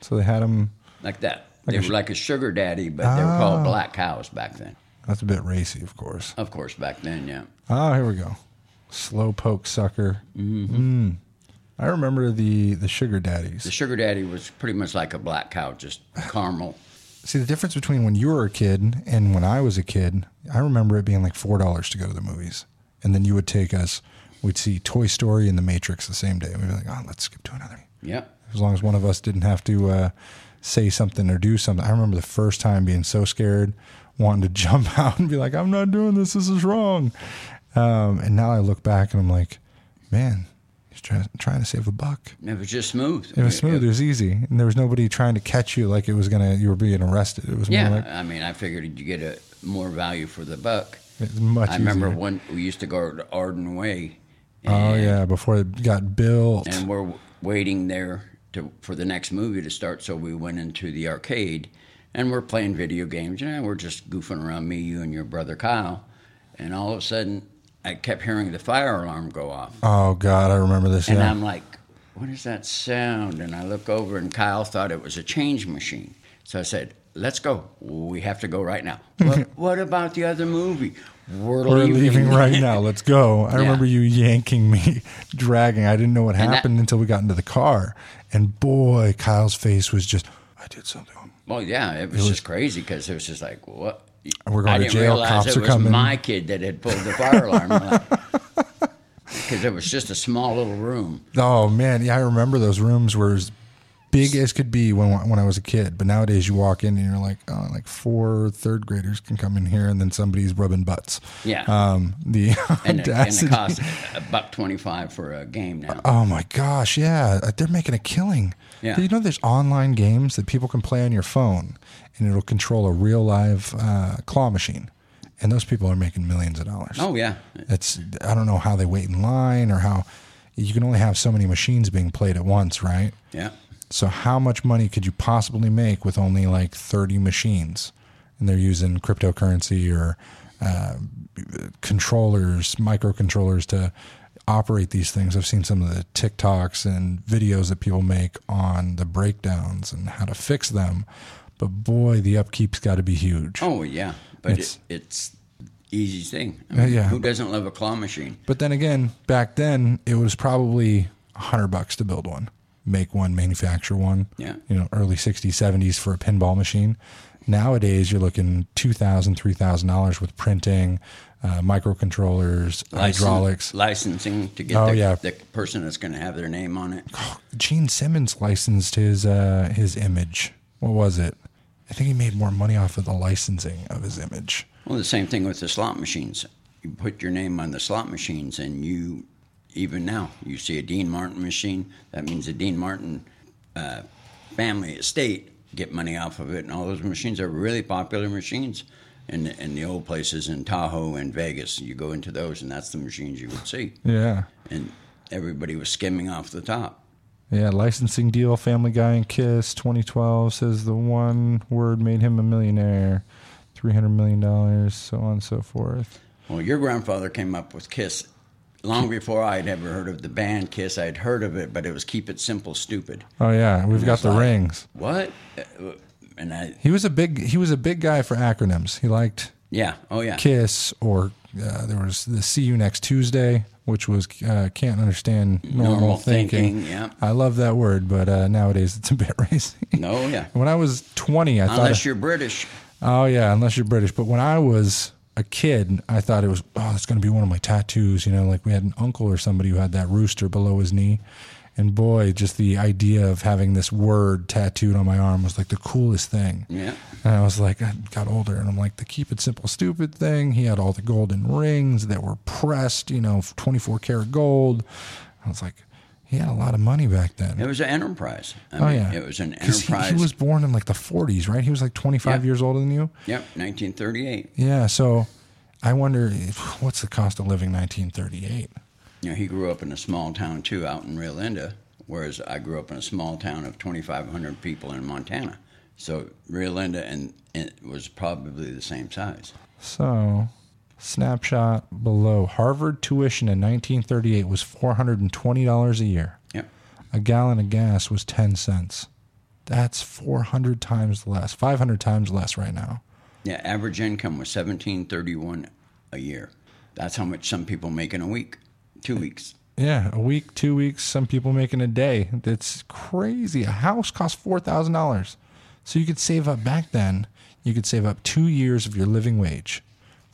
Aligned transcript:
So 0.00 0.16
they 0.16 0.22
had 0.22 0.42
them. 0.42 0.70
Like 1.02 1.20
that. 1.20 1.46
They 1.66 1.78
were 1.78 1.92
like 1.92 2.10
a 2.10 2.14
sugar 2.14 2.52
daddy, 2.52 2.88
but 2.88 3.16
they 3.16 3.22
were 3.22 3.30
Ah. 3.30 3.38
called 3.38 3.64
black 3.64 3.92
cows 3.92 4.28
back 4.28 4.56
then. 4.56 4.76
That's 5.06 5.22
a 5.22 5.24
bit 5.26 5.44
racy, 5.44 5.82
of 5.82 5.96
course. 5.96 6.34
Of 6.36 6.50
course, 6.50 6.74
back 6.74 7.00
then, 7.02 7.28
yeah. 7.28 7.42
Oh, 7.70 7.92
here 7.94 8.04
we 8.06 8.14
go. 8.14 8.36
Slow 8.90 9.32
poke 9.32 9.66
sucker. 9.66 10.22
Mm-hmm. 10.36 11.10
I 11.78 11.86
remember 11.86 12.30
the 12.32 12.74
the 12.74 12.88
sugar 12.88 13.20
daddies. 13.20 13.64
The 13.64 13.70
sugar 13.70 13.96
daddy 13.96 14.22
was 14.24 14.50
pretty 14.58 14.78
much 14.78 14.94
like 14.94 15.12
a 15.14 15.18
black 15.18 15.50
cow, 15.50 15.72
just 15.72 16.00
caramel. 16.30 16.76
See 17.24 17.38
the 17.38 17.46
difference 17.46 17.74
between 17.74 18.04
when 18.04 18.14
you 18.14 18.28
were 18.28 18.44
a 18.44 18.50
kid 18.50 19.02
and 19.04 19.34
when 19.34 19.44
I 19.44 19.60
was 19.60 19.76
a 19.76 19.82
kid. 19.82 20.26
I 20.52 20.58
remember 20.58 20.96
it 20.96 21.04
being 21.04 21.22
like 21.22 21.34
four 21.34 21.58
dollars 21.58 21.88
to 21.90 21.98
go 21.98 22.06
to 22.06 22.12
the 22.14 22.20
movies, 22.20 22.64
and 23.02 23.14
then 23.14 23.24
you 23.24 23.34
would 23.34 23.46
take 23.46 23.74
us. 23.74 24.00
We'd 24.42 24.56
see 24.58 24.78
Toy 24.78 25.06
Story 25.08 25.48
and 25.48 25.58
The 25.58 25.62
Matrix 25.62 26.06
the 26.06 26.14
same 26.14 26.38
day. 26.38 26.52
We'd 26.56 26.68
be 26.68 26.72
like, 26.74 26.88
"Oh, 26.88 27.02
let's 27.06 27.24
skip 27.24 27.42
to 27.44 27.54
another." 27.54 27.84
Yep. 28.02 28.32
As 28.54 28.60
long 28.60 28.72
as 28.74 28.82
one 28.82 28.94
of 28.94 29.04
us 29.04 29.20
didn't 29.20 29.42
have 29.42 29.64
to 29.64 29.90
uh, 29.90 30.10
say 30.60 30.90
something 30.90 31.30
or 31.30 31.38
do 31.38 31.56
something. 31.58 31.84
I 31.84 31.90
remember 31.90 32.16
the 32.16 32.22
first 32.22 32.60
time 32.60 32.84
being 32.84 33.04
so 33.04 33.24
scared, 33.24 33.72
wanting 34.18 34.42
to 34.42 34.48
jump 34.52 34.98
out 34.98 35.18
and 35.18 35.28
be 35.28 35.36
like, 35.36 35.54
"I'm 35.54 35.70
not 35.70 35.90
doing 35.90 36.14
this. 36.14 36.32
This 36.34 36.48
is 36.48 36.64
wrong." 36.64 37.12
Um, 37.74 38.18
and 38.20 38.34
now 38.36 38.50
I 38.52 38.58
look 38.60 38.82
back 38.82 39.12
and 39.12 39.20
I'm 39.20 39.30
like, 39.30 39.58
"Man, 40.10 40.46
he's 40.90 41.00
trying 41.00 41.26
trying 41.38 41.60
to 41.60 41.66
save 41.66 41.86
a 41.86 41.92
buck." 41.92 42.32
It 42.44 42.58
was 42.58 42.68
just 42.70 42.90
smooth. 42.90 43.30
It 43.36 43.42
was 43.42 43.56
smooth. 43.56 43.84
It 43.84 43.86
was 43.86 44.00
easy, 44.02 44.32
and 44.32 44.58
there 44.58 44.66
was 44.66 44.76
nobody 44.76 45.08
trying 45.08 45.34
to 45.34 45.40
catch 45.40 45.76
you 45.76 45.88
like 45.88 46.08
it 46.08 46.14
was 46.14 46.28
gonna. 46.28 46.54
You 46.54 46.68
were 46.70 46.76
being 46.76 47.02
arrested. 47.02 47.48
It 47.48 47.58
was 47.58 47.68
Yeah, 47.68 47.88
more 47.88 47.98
like 47.98 48.08
I 48.08 48.22
mean, 48.22 48.42
I 48.42 48.52
figured 48.52 48.98
you 48.98 49.04
get 49.04 49.20
a 49.22 49.38
more 49.66 49.88
value 49.90 50.26
for 50.26 50.44
the 50.44 50.56
buck. 50.56 50.98
it's 51.20 51.38
much. 51.38 51.70
I 51.70 51.76
remember 51.76 52.06
easier. 52.08 52.18
when 52.18 52.40
we 52.52 52.62
used 52.62 52.80
to 52.80 52.86
go 52.86 53.10
to 53.12 53.26
Arden 53.32 53.74
Way. 53.76 54.18
Oh 54.66 54.94
yeah, 54.94 55.26
before 55.26 55.58
it 55.58 55.82
got 55.82 56.16
built. 56.16 56.66
and 56.66 56.88
we're 56.88 57.12
waiting 57.42 57.86
there 57.88 58.24
to 58.56 58.70
for 58.80 58.94
the 58.94 59.04
next 59.04 59.32
movie 59.32 59.62
to 59.62 59.70
start. 59.70 60.02
So 60.02 60.16
we 60.16 60.34
went 60.34 60.58
into 60.58 60.90
the 60.92 61.08
arcade, 61.08 61.68
and 62.12 62.30
we're 62.30 62.42
playing 62.42 62.74
video 62.74 63.06
games. 63.06 63.40
You 63.40 63.48
know, 63.48 63.62
we're 63.62 63.74
just 63.76 64.10
goofing 64.10 64.44
around, 64.44 64.68
me, 64.68 64.76
you, 64.80 65.02
and 65.02 65.12
your 65.12 65.24
brother 65.24 65.56
Kyle. 65.56 66.04
And 66.58 66.74
all 66.74 66.92
of 66.92 66.98
a 66.98 67.02
sudden, 67.02 67.46
I 67.84 67.94
kept 67.94 68.22
hearing 68.22 68.50
the 68.52 68.58
fire 68.58 69.04
alarm 69.04 69.28
go 69.30 69.50
off, 69.50 69.74
oh 69.82 70.14
God, 70.14 70.50
I 70.50 70.56
remember 70.56 70.88
this. 70.88 71.08
and 71.08 71.18
yeah. 71.18 71.30
I'm 71.30 71.42
like, 71.42 71.62
"What 72.14 72.28
is 72.30 72.42
that 72.44 72.66
sound?" 72.66 73.40
And 73.40 73.54
I 73.54 73.64
look 73.64 73.88
over, 73.88 74.18
and 74.18 74.32
Kyle 74.32 74.64
thought 74.64 74.90
it 74.90 75.02
was 75.02 75.16
a 75.16 75.22
change 75.22 75.66
machine. 75.66 76.14
So 76.44 76.58
I 76.58 76.62
said, 76.62 76.94
"Let's 77.14 77.38
go. 77.38 77.64
We 77.80 78.22
have 78.22 78.40
to 78.40 78.48
go 78.48 78.62
right 78.62 78.84
now." 78.84 79.00
what, 79.18 79.38
what 79.56 79.78
about 79.78 80.14
the 80.14 80.24
other 80.24 80.46
movie? 80.46 80.94
We're, 81.28 81.66
We're 81.68 81.84
leaving 81.86 82.28
right 82.28 82.52
now. 82.60 82.78
Let's 82.78 83.02
go. 83.02 83.46
I 83.46 83.52
Yeah. 83.54 83.58
remember 83.58 83.84
you 83.84 84.00
yanking 84.00 84.70
me, 84.70 85.02
dragging. 85.30 85.84
I 85.84 85.96
didn't 85.96 86.14
know 86.14 86.22
what 86.22 86.36
And 86.36 86.48
that- 86.50 86.54
happened 86.56 86.78
until 86.78 86.98
we 86.98 87.06
got 87.06 87.20
into 87.20 87.34
the 87.34 87.42
car. 87.42 87.94
And 88.32 88.58
boy, 88.58 89.14
Kyle's 89.16 89.54
face 89.54 89.92
was 89.92 90.04
just, 90.06 90.26
I 90.58 90.66
did 90.68 90.86
something. 90.86 91.14
Well, 91.46 91.62
yeah, 91.62 91.92
it 91.94 92.10
was, 92.10 92.26
just 92.26 92.44
crazy 92.44 92.80
because 92.80 93.08
it 93.08 93.14
was 93.14 93.26
just 93.26 93.40
like, 93.40 93.66
what? 93.68 94.02
We're 94.50 94.62
going 94.62 94.82
I 94.82 94.84
to 94.84 94.88
jail. 94.88 95.24
Cops 95.24 95.46
it 95.48 95.56
are 95.56 95.60
was 95.60 95.68
coming. 95.68 95.92
my 95.92 96.16
kid 96.16 96.48
that 96.48 96.60
had 96.60 96.82
pulled 96.82 96.98
the 96.98 97.12
fire 97.12 97.44
alarm. 97.46 97.68
Because 99.24 99.64
it 99.64 99.72
was 99.72 99.88
just 99.88 100.10
a 100.10 100.16
small 100.16 100.56
little 100.56 100.74
room. 100.74 101.24
Oh 101.36 101.68
man, 101.68 102.04
yeah, 102.04 102.16
I 102.16 102.20
remember 102.20 102.58
those 102.58 102.80
rooms 102.80 103.16
were 103.16 103.34
as 103.34 103.52
big 104.10 104.34
as 104.36 104.52
could 104.52 104.70
be 104.70 104.92
when 104.92 105.10
when 105.28 105.38
I 105.38 105.44
was 105.44 105.56
a 105.56 105.62
kid. 105.62 105.98
But 105.98 106.06
nowadays, 106.06 106.48
you 106.48 106.54
walk 106.54 106.84
in 106.84 106.96
and 106.96 107.06
you're 107.06 107.20
like, 107.22 107.38
oh, 107.48 107.68
like 107.70 107.86
four 107.86 108.50
third 108.50 108.86
graders 108.86 109.20
can 109.20 109.36
come 109.36 109.56
in 109.56 109.66
here, 109.66 109.88
and 109.88 110.00
then 110.00 110.10
somebody's 110.10 110.52
rubbing 110.54 110.84
butts. 110.84 111.20
Yeah. 111.44 111.64
Um, 111.66 112.14
the 112.24 112.50
And 112.84 113.00
it, 113.00 113.08
and 113.08 113.42
it 113.42 113.48
cost 113.48 113.80
a 114.14 114.20
buck 114.30 114.52
twenty-five 114.52 115.12
for 115.12 115.32
a 115.32 115.44
game 115.46 115.80
now. 115.80 116.00
Oh 116.04 116.24
my 116.24 116.44
gosh, 116.50 116.96
yeah, 116.96 117.40
uh, 117.42 117.50
they're 117.56 117.68
making 117.68 117.94
a 117.94 117.98
killing. 117.98 118.54
Yeah. 118.82 118.98
You 119.00 119.08
know 119.08 119.20
there's 119.20 119.40
online 119.42 119.92
games 119.92 120.36
that 120.36 120.46
people 120.46 120.68
can 120.68 120.82
play 120.82 121.04
on 121.04 121.12
your 121.12 121.22
phone, 121.22 121.76
and 122.18 122.28
it'll 122.28 122.42
control 122.42 122.86
a 122.86 122.92
real 122.92 123.24
live 123.24 123.74
uh, 123.78 124.16
claw 124.26 124.50
machine, 124.50 124.90
and 125.40 125.50
those 125.50 125.64
people 125.64 125.88
are 125.88 125.96
making 125.96 126.28
millions 126.28 126.60
of 126.60 126.66
dollars. 126.66 126.96
Oh 127.00 127.14
yeah, 127.14 127.36
It's 127.54 127.98
I 128.20 128.34
don't 128.34 128.46
know 128.46 128.58
how 128.58 128.76
they 128.76 128.86
wait 128.86 129.08
in 129.08 129.22
line 129.22 129.70
or 129.70 129.78
how 129.78 130.04
you 130.56 130.72
can 130.72 130.84
only 130.84 130.98
have 130.98 131.18
so 131.18 131.30
many 131.30 131.46
machines 131.46 131.90
being 131.90 132.10
played 132.10 132.36
at 132.36 132.44
once, 132.44 132.82
right? 132.82 133.12
yeah. 133.32 133.50
So 133.90 134.06
how 134.08 134.38
much 134.38 134.64
money 134.64 134.88
could 134.88 135.06
you 135.06 135.12
possibly 135.12 135.70
make 135.70 136.04
with 136.04 136.18
only 136.18 136.46
like 136.46 136.74
30 136.74 137.18
machines? 137.18 137.92
And 138.38 138.48
they're 138.48 138.56
using 138.58 138.98
cryptocurrency 138.98 139.94
or 139.96 140.16
uh, 140.60 140.96
controllers, 141.80 142.74
microcontrollers 142.76 143.66
to 143.66 143.92
operate 144.48 144.90
these 144.90 145.10
things. 145.10 145.36
I've 145.36 145.46
seen 145.46 145.64
some 145.64 145.82
of 145.82 145.94
the 145.94 146.04
TikToks 146.14 146.84
and 146.86 147.24
videos 147.24 147.68
that 147.68 147.80
people 147.80 148.02
make 148.02 148.36
on 148.48 148.96
the 148.96 149.04
breakdowns 149.04 149.92
and 149.92 150.08
how 150.08 150.24
to 150.26 150.34
fix 150.34 150.70
them. 150.70 151.04
But 151.58 151.68
boy, 151.68 152.20
the 152.20 152.34
upkeep's 152.34 152.78
got 152.80 152.96
to 152.96 153.02
be 153.02 153.14
huge. 153.14 153.60
Oh 153.62 153.82
yeah, 153.82 154.14
but 154.42 154.52
It's- 154.52 154.78
it's, 154.88 155.30
it's 155.30 155.36
easy 155.90 156.22
thing. 156.22 156.60
I 156.70 156.82
Uh, 156.82 156.86
yeah. 156.86 157.08
Who 157.08 157.18
doesn't 157.18 157.50
love 157.50 157.64
a 157.66 157.70
claw 157.70 157.94
machine? 157.94 158.36
But 158.46 158.58
then 158.58 158.72
again, 158.72 159.12
back 159.26 159.56
then 159.56 159.98
it 160.06 160.16
was 160.16 160.34
probably 160.34 161.08
a 161.34 161.38
hundred 161.40 161.68
bucks 161.68 161.96
to 161.96 162.04
build 162.04 162.26
one, 162.26 162.50
make 162.86 163.14
one, 163.14 163.34
manufacture 163.34 163.96
one. 163.96 164.26
Yeah. 164.38 164.56
You 164.68 164.76
know, 164.76 164.88
early 164.92 165.16
'60s, 165.16 165.50
'70s 165.50 165.98
for 165.98 166.14
a 166.14 166.18
pinball 166.18 166.56
machine. 166.56 166.96
Nowadays, 167.48 168.10
you're 168.10 168.20
looking 168.20 168.66
two 168.74 168.92
thousand, 168.92 169.36
three 169.36 169.52
thousand 169.54 169.88
dollars 169.88 170.16
$3,000 170.18 170.20
with 170.20 170.36
printing, 170.36 170.98
uh, 171.44 171.60
microcontrollers, 171.60 172.82
Licen- 172.88 172.98
hydraulics. 172.98 173.74
licensing 173.74 174.48
to 174.54 174.62
get 174.62 174.76
Oh, 174.76 174.86
the, 174.86 174.96
yeah. 174.96 175.14
the 175.14 175.32
person 175.52 175.84
that's 175.84 175.96
going 175.96 176.12
to 176.12 176.18
have 176.18 176.36
their 176.36 176.48
name 176.48 176.76
on 176.76 176.92
it. 176.92 177.04
Gene 177.56 177.88
Simmons 177.88 178.40
licensed 178.40 178.94
his 178.96 179.24
uh, 179.26 179.72
his 179.74 179.96
image. 179.96 180.52
What 180.80 180.92
was 180.92 181.18
it? 181.18 181.36
I 181.88 181.94
think 181.94 182.08
he 182.08 182.14
made 182.14 182.34
more 182.34 182.50
money 182.50 182.76
off 182.76 182.98
of 182.98 183.04
the 183.04 183.12
licensing 183.12 183.78
of 183.90 184.02
his 184.02 184.18
image. 184.18 184.66
Well, 184.86 184.98
the 184.98 185.04
same 185.04 185.26
thing 185.28 185.44
with 185.44 185.60
the 185.60 185.68
slot 185.68 185.98
machines. 186.00 186.44
You 186.82 186.90
put 186.90 187.22
your 187.22 187.30
name 187.30 187.60
on 187.60 187.70
the 187.70 187.80
slot 187.80 188.10
machines, 188.10 188.58
and 188.58 188.84
you, 188.84 189.24
even 189.76 190.04
now, 190.04 190.30
you 190.44 190.56
see 190.58 190.78
a 190.78 190.82
Dean 190.82 191.08
Martin 191.08 191.42
machine. 191.42 191.92
That 192.12 192.24
means 192.24 192.46
the 192.46 192.52
Dean 192.52 192.76
Martin 192.76 193.24
uh, 193.74 194.02
family 194.56 194.94
estate 194.94 195.50
get 195.74 195.92
money 195.92 196.16
off 196.16 196.38
of 196.40 196.54
it, 196.54 196.64
and 196.64 196.72
all 196.72 196.86
those 196.86 197.02
machines 197.02 197.40
are 197.40 197.48
really 197.48 197.82
popular 197.82 198.28
machines. 198.28 198.84
In 199.28 199.42
the, 199.44 199.60
in 199.60 199.74
the 199.74 199.84
old 199.84 200.06
places 200.06 200.48
in 200.48 200.64
Tahoe 200.64 201.16
and 201.16 201.34
Vegas, 201.34 201.80
you 201.80 201.94
go 201.94 202.12
into 202.12 202.30
those, 202.30 202.62
and 202.62 202.70
that's 202.70 202.90
the 202.90 202.98
machines 202.98 203.40
you 203.42 203.48
would 203.48 203.66
see, 203.66 203.92
Yeah. 204.04 204.44
and 204.70 204.92
everybody 205.32 205.74
was 205.74 205.88
skimming 205.88 206.30
off 206.30 206.50
the 206.50 206.60
top. 206.60 207.02
Yeah, 207.50 207.70
licensing 207.70 208.30
deal, 208.30 208.56
Family 208.56 208.92
Guy 208.92 209.14
and 209.14 209.28
Kiss, 209.28 209.74
2012 209.74 210.54
says 210.54 210.84
the 210.84 210.94
one 210.94 211.62
word 211.68 212.00
made 212.00 212.20
him 212.20 212.38
a 212.38 212.42
millionaire, 212.44 213.24
$300 213.76 214.10
million, 214.10 214.90
so 214.90 215.18
on 215.18 215.32
and 215.32 215.42
so 215.42 215.60
forth. 215.60 216.20
Well, 216.48 216.62
your 216.62 216.78
grandfather 216.78 217.28
came 217.28 217.56
up 217.56 217.74
with 217.74 217.90
Kiss 217.90 218.28
long 218.86 219.08
before 219.10 219.42
I'd 219.42 219.68
ever 219.68 219.90
heard 219.90 220.08
of 220.08 220.22
the 220.22 220.28
band 220.28 220.70
Kiss. 220.70 220.96
I'd 220.98 221.16
heard 221.18 221.42
of 221.42 221.56
it, 221.56 221.72
but 221.72 221.84
it 221.86 221.92
was 221.92 222.04
Keep 222.04 222.30
It 222.30 222.40
Simple, 222.40 222.74
Stupid. 222.74 223.24
Oh 223.40 223.50
yeah, 223.50 223.84
we've 223.86 224.04
got 224.04 224.20
the 224.20 224.30
like- 224.30 224.40
rings. 224.40 224.88
What? 224.94 225.30
Uh, 225.58 225.92
And 226.38 226.52
I, 226.52 226.74
He 226.80 226.90
was 226.90 227.04
a 227.04 227.10
big 227.10 227.38
he 227.46 227.56
was 227.56 227.70
a 227.70 227.76
big 227.76 228.00
guy 228.00 228.22
for 228.22 228.36
acronyms. 228.36 229.00
He 229.00 229.08
liked 229.08 229.52
yeah, 229.70 229.94
oh 230.10 230.20
yeah, 230.20 230.36
Kiss 230.36 230.94
or 231.00 231.32
uh, 231.60 231.86
there 231.86 231.98
was 232.04 232.24
the 232.26 232.42
See 232.42 232.62
You 232.62 232.76
Next 232.76 233.02
Tuesday, 233.02 233.64
which 233.86 234.06
was 234.08 234.28
uh, 234.46 234.68
can't 234.74 235.00
understand 235.00 235.64
normal, 235.64 235.96
Normal 236.00 236.16
thinking. 236.18 236.74
thinking, 236.82 236.90
yeah. 236.92 237.10
I 237.22 237.30
love 237.30 237.56
that 237.56 237.74
word, 237.76 238.06
but 238.08 238.28
uh, 238.28 238.46
nowadays 238.48 238.96
it's 238.98 239.10
a 239.10 239.14
bit 239.14 239.32
racy. 239.50 239.76
no, 239.94 240.26
yeah. 240.28 240.46
when 240.52 240.68
I 240.68 240.74
was 240.74 241.02
20, 241.14 241.62
I 241.62 241.66
thought 241.66 241.78
Unless 241.78 242.04
you're 242.04 242.14
British, 242.14 242.66
Oh 243.02 243.24
yeah, 243.24 243.52
unless 243.52 243.76
you're 243.76 243.84
British. 243.86 244.12
But 244.12 244.24
when 244.26 244.40
I 244.40 244.58
was 244.58 245.12
a 245.36 245.44
kid, 245.44 246.00
I 246.08 246.20
thought 246.20 246.44
it 246.44 246.48
was 246.48 246.62
oh, 246.76 246.92
it's 246.94 247.06
going 247.06 247.20
to 247.20 247.26
be 247.26 247.32
one 247.32 247.42
of 247.42 247.48
my 247.48 247.58
tattoos. 247.58 248.26
You 248.26 248.32
know, 248.32 248.44
like 248.44 248.64
we 248.64 248.72
had 248.72 248.82
an 248.82 248.94
uncle 248.98 249.26
or 249.26 249.36
somebody 249.36 249.68
who 249.70 249.76
had 249.76 249.92
that 249.92 250.08
rooster 250.08 250.48
below 250.48 250.78
his 250.78 250.92
knee, 250.92 251.20
and 251.76 251.94
boy, 251.94 252.32
just 252.32 252.56
the 252.56 252.78
idea 252.78 253.26
of 253.26 253.42
having 253.42 253.74
this 253.74 253.92
word 253.92 254.48
tattooed 254.48 254.96
on 254.96 255.04
my 255.04 255.18
arm 255.18 255.42
was 255.42 255.58
like 255.58 255.68
the 255.68 255.76
coolest 255.76 256.30
thing. 256.30 256.66
yeah. 256.68 256.94
And 257.22 257.34
I 257.34 257.42
was 257.42 257.58
like, 257.58 257.82
I 257.82 257.92
got 258.12 258.28
older, 258.28 258.56
and 258.56 258.68
I'm 258.68 258.78
like 258.78 258.96
the 258.96 259.04
keep 259.04 259.30
it 259.32 259.40
simple, 259.40 259.68
stupid 259.68 260.14
thing. 260.14 260.52
He 260.52 260.64
had 260.64 260.78
all 260.78 260.92
the 260.92 261.02
golden 261.02 261.46
rings 261.52 262.06
that 262.06 262.22
were 262.22 262.36
pressed, 262.44 263.10
you 263.10 263.20
know, 263.20 263.42
24 263.56 263.98
karat 263.98 264.30
gold. 264.32 264.84
I 265.44 265.48
was 265.48 265.60
like, 265.60 265.74
he 266.26 266.38
had 266.38 266.48
a 266.48 266.52
lot 266.52 266.74
of 266.74 266.80
money 266.80 267.06
back 267.06 267.36
then. 267.36 267.60
It 267.60 267.66
was 267.66 267.80
an 267.80 267.88
enterprise. 267.88 268.54
I 268.72 268.78
oh 268.78 268.86
mean, 268.86 268.94
yeah, 268.96 269.12
it 269.14 269.24
was 269.24 269.40
an 269.40 269.52
he- 269.52 269.60
enterprise. 269.60 270.10
He, 270.10 270.20
was 270.20 270.32
born 270.32 270.64
in 270.64 270.72
like 270.72 270.86
the 270.86 270.92
40s, 270.92 271.48
right? 271.48 271.62
He 271.62 271.70
was 271.70 271.80
like 271.82 271.94
25 271.94 272.40
Yeah. 272.42 272.46
years 272.46 272.62
older 272.62 272.80
than 272.80 272.90
you. 272.90 273.10
Yep, 273.26 273.40
1938. 273.56 274.50
Yeah, 274.56 274.86
so 274.86 275.26
I 275.82 275.92
wonder 275.92 276.26
if, 276.32 276.58
what's 276.82 277.00
the 277.00 277.06
cost 277.06 277.38
of 277.38 277.46
living 277.46 277.72
1938. 277.72 278.70
You 279.22 279.30
know, 279.30 279.34
he 279.36 279.46
grew 279.46 279.70
up 279.70 279.82
in 279.82 279.92
a 279.92 279.96
small 279.96 280.32
town 280.32 280.62
too, 280.62 280.86
out 280.86 281.04
in 281.04 281.18
Rio 281.18 281.32
Linda, 281.32 281.74
whereas 282.06 282.40
I 282.40 282.58
grew 282.58 282.78
up 282.78 282.90
in 282.90 282.96
a 282.96 283.02
small 283.02 283.36
town 283.36 283.64
of 283.64 283.78
2,500 283.78 284.60
people 284.60 284.92
in 284.92 285.04
Montana. 285.04 285.58
So 285.96 286.28
Rio 286.48 286.70
Linda 286.72 287.04
and 287.06 287.32
it 287.54 287.74
was 287.82 288.08
probably 288.08 288.70
the 288.70 288.82
same 288.82 289.10
size. 289.10 289.52
So, 289.80 290.48
snapshot 290.98 292.02
below: 292.02 292.46
Harvard 292.46 293.02
tuition 293.02 293.48
in 293.48 293.60
1938 293.60 294.46
was 294.48 294.62
420 294.62 295.64
dollars 295.64 296.00
a 296.00 296.04
year. 296.04 296.38
Yep. 296.54 296.68
A 297.12 297.20
gallon 297.20 297.58
of 297.58 297.70
gas 297.70 298.10
was 298.10 298.24
10 298.24 298.56
cents. 298.56 299.06
That's 299.66 300.02
400 300.02 300.80
times 300.80 301.26
less, 301.26 301.52
500 301.52 302.00
times 302.00 302.30
less 302.30 302.56
right 302.56 302.74
now. 302.74 303.02
Yeah, 303.42 303.60
average 303.64 304.00
income 304.00 304.38
was 304.38 304.48
seventeen 304.48 305.06
thirty 305.06 305.36
one 305.36 305.68
a 306.10 306.18
year. 306.18 306.50
That's 306.96 307.14
how 307.16 307.24
much 307.24 307.48
some 307.48 307.64
people 307.64 307.90
make 307.90 308.12
in 308.12 308.20
a 308.20 308.26
week, 308.26 308.58
two 309.02 309.16
weeks. 309.16 309.54
Yeah, 309.76 310.10
a 310.12 310.18
week, 310.18 310.54
two 310.54 310.74
weeks, 310.74 311.04
some 311.04 311.26
people 311.26 311.52
making 311.52 311.80
a 311.80 311.86
day. 311.86 312.28
That's 312.32 312.82
crazy. 312.88 313.64
A 313.64 313.70
house 313.70 314.10
costs 314.10 314.42
$4,000. 314.42 315.36
So 315.84 315.98
you 315.98 316.06
could 316.06 316.18
save 316.18 316.48
up 316.48 316.64
back 316.64 316.92
then, 316.92 317.26
you 317.62 317.74
could 317.74 317.84
save 317.84 318.06
up 318.06 318.22
two 318.22 318.48
years 318.48 318.86
of 318.86 318.96
your 318.96 319.06
living 319.06 319.38
wage 319.38 319.82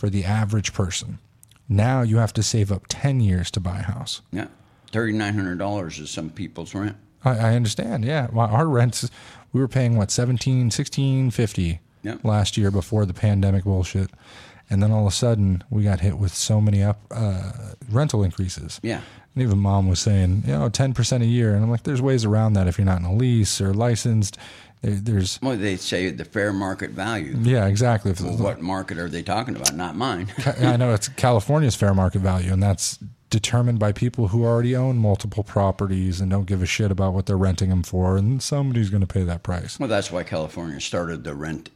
for 0.03 0.11
the 0.11 0.25
average 0.25 0.73
person. 0.73 1.21
Now 1.69 2.03
you 2.03 2.17
have 2.17 2.33
to 2.33 2.43
save 2.43 2.73
up 2.73 2.87
10 2.89 3.21
years 3.21 3.53
to 3.53 3.61
buy 3.61 3.79
a 3.79 3.83
house. 3.85 4.21
Yeah, 4.33 4.49
thirty 4.91 5.13
nine 5.13 5.35
hundred 5.35 5.59
dollars 5.59 6.01
is 6.01 6.11
some 6.11 6.29
people's 6.29 6.75
rent. 6.75 6.97
I, 7.25 7.31
I 7.39 7.55
understand. 7.55 8.05
Yeah. 8.05 8.27
Well, 8.33 8.49
our 8.49 8.67
rents, 8.67 9.09
we 9.53 9.61
were 9.61 9.69
paying 9.69 9.97
what, 9.97 10.11
17, 10.11 10.73
16, 10.73 11.31
50 11.31 11.79
Yeah. 12.03 12.17
last 12.25 12.57
year 12.57 12.73
before 12.73 13.07
the 13.07 13.15
pandemic 13.15 13.63
bullshit. 13.63 14.11
And 14.69 14.83
then 14.83 14.91
all 14.91 15.07
of 15.07 15.13
a 15.13 15.15
sudden 15.15 15.63
we 15.71 15.85
got 15.85 16.01
hit 16.01 16.19
with 16.19 16.35
so 16.35 16.61
many 16.61 16.83
up 16.83 16.99
uh, 17.13 17.53
rental 17.89 18.25
increases. 18.25 18.81
Yeah, 18.83 19.03
And 19.37 19.45
even 19.45 19.61
mom 19.61 19.89
was 19.89 20.01
saying, 20.01 20.43
you 20.49 20.53
know, 20.59 20.69
10% 20.69 21.23
a 21.23 21.27
year. 21.27 21.55
And 21.55 21.63
I'm 21.63 21.71
like, 21.71 21.85
there's 21.85 22.03
ways 22.03 22.25
around 22.25 22.55
that 22.55 22.67
if 22.67 22.77
you're 22.77 22.85
not 22.85 22.99
in 22.99 23.05
a 23.05 23.15
lease 23.15 23.61
or 23.61 23.73
licensed. 23.73 24.37
There, 24.83 24.95
there's, 24.95 25.41
well, 25.41 25.57
they 25.57 25.77
say 25.77 26.11
the 26.11 26.25
fair 26.25 26.53
market 26.53 26.91
value. 26.91 27.37
yeah, 27.41 27.67
exactly. 27.67 28.13
Well, 28.21 28.37
what 28.37 28.61
market 28.61 28.99
are 28.99 29.09
they 29.09 29.23
talking 29.23 29.55
about? 29.55 29.75
Not 29.75 29.97
mine. 29.97 30.33
I 30.61 30.77
know 30.77 30.93
it's 30.93 31.09
California's 31.09 31.77
fair 31.77 31.95
market 31.95 32.19
value, 32.19 32.53
and 32.53 32.61
that's 32.61 32.99
determined 33.31 33.79
by 33.79 33.93
people 33.93 34.29
who 34.29 34.45
already 34.45 34.77
own 34.77 34.99
multiple 34.99 35.43
properties 35.43 36.21
and 36.21 36.31
don't 36.31 36.45
give 36.45 36.63
a 36.63 36.67
shit 36.67 36.91
about 36.91 37.15
what 37.15 37.27
they're 37.27 37.39
renting 37.39 37.71
them 37.71 37.83
for. 37.83 38.17
And 38.17 38.43
somebody's 38.43 38.91
going 38.91 39.01
to 39.01 39.07
pay 39.07 39.23
that 39.23 39.43
price. 39.43 39.81
well, 39.81 39.89
that's 39.89 40.13
why 40.13 40.23
California 40.23 40.81
started 40.81 41.25
the 41.25 41.35
rent, 41.35 41.71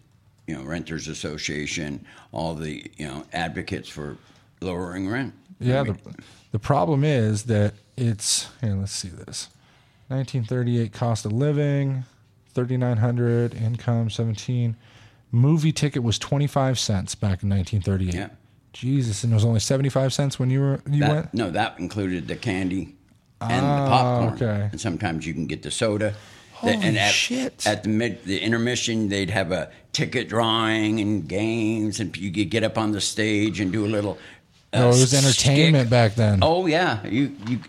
you 0.47 0.55
know, 0.55 0.63
renters 0.65 1.09
association. 1.09 2.05
All 2.33 2.55
the 2.55 2.91
you 2.97 3.07
know 3.07 3.25
advocates 3.33 3.89
for 3.89 4.19
lowering 4.61 5.09
rent. 5.09 5.33
Yeah, 5.61 5.85
the, 5.85 5.97
the 6.53 6.59
problem 6.59 7.05
is 7.05 7.45
that 7.45 7.75
it's 7.97 8.49
here. 8.61 8.75
Let's 8.75 8.93
see 8.93 9.09
this: 9.09 9.49
1938 10.09 10.93
cost 10.93 11.25
of 11.25 11.33
living, 11.33 12.05
3,900 12.57 13.55
income, 13.55 14.11
17. 14.11 14.77
Movie 15.31 15.73
ticket 15.73 16.03
was 16.03 16.19
25 16.19 16.79
cents 16.79 17.15
back 17.15 17.43
in 17.43 17.51
1938. 17.51 18.15
Yeah. 18.15 18.29
Jesus, 18.73 19.23
and 19.25 19.33
it 19.33 19.37
was 19.37 19.45
only 19.45 19.61
75 19.61 20.13
cents 20.13 20.39
when 20.39 20.51
you 20.51 20.61
were 20.61 20.81
you 20.91 21.01
That, 21.01 21.11
went. 21.15 21.35
no, 21.35 21.51
that 21.51 21.79
included 21.79 22.29
the 22.29 22.37
candy 22.37 22.95
and 23.41 23.65
Ah, 23.65 23.85
the 23.85 23.91
popcorn. 23.91 24.35
okay. 24.51 24.69
And 24.73 24.81
sometimes 24.81 25.27
you 25.27 25.33
can 25.35 25.47
get 25.47 25.63
the 25.63 25.71
soda. 25.71 26.11
The- 26.11 26.17
Holy 26.73 26.73
and 26.87 26.97
at, 26.99 27.13
shit. 27.13 27.67
At 27.67 27.83
the 27.83 27.91
mid, 27.91 28.25
the 28.25 28.39
intermission, 28.39 29.11
they'd 29.11 29.29
have 29.31 29.53
a 29.53 29.71
ticket 29.93 30.29
drawing 30.29 31.01
and 31.01 31.29
games, 31.29 32.01
and 32.01 32.17
you 32.17 32.31
could 32.33 32.49
get 32.51 32.65
up 32.65 32.79
on 32.79 32.93
the 32.93 33.01
stage 33.01 33.61
and 33.61 33.71
do 33.73 33.85
a 33.85 33.89
little. 33.89 34.19
Uh, 34.73 34.79
Oh, 34.79 34.87
it 34.89 35.01
was 35.01 35.13
entertainment 35.15 35.83
stick. 35.85 35.91
back 35.91 36.15
then. 36.15 36.39
Oh 36.43 36.65
yeah, 36.67 37.07
you 37.07 37.35
you. 37.47 37.61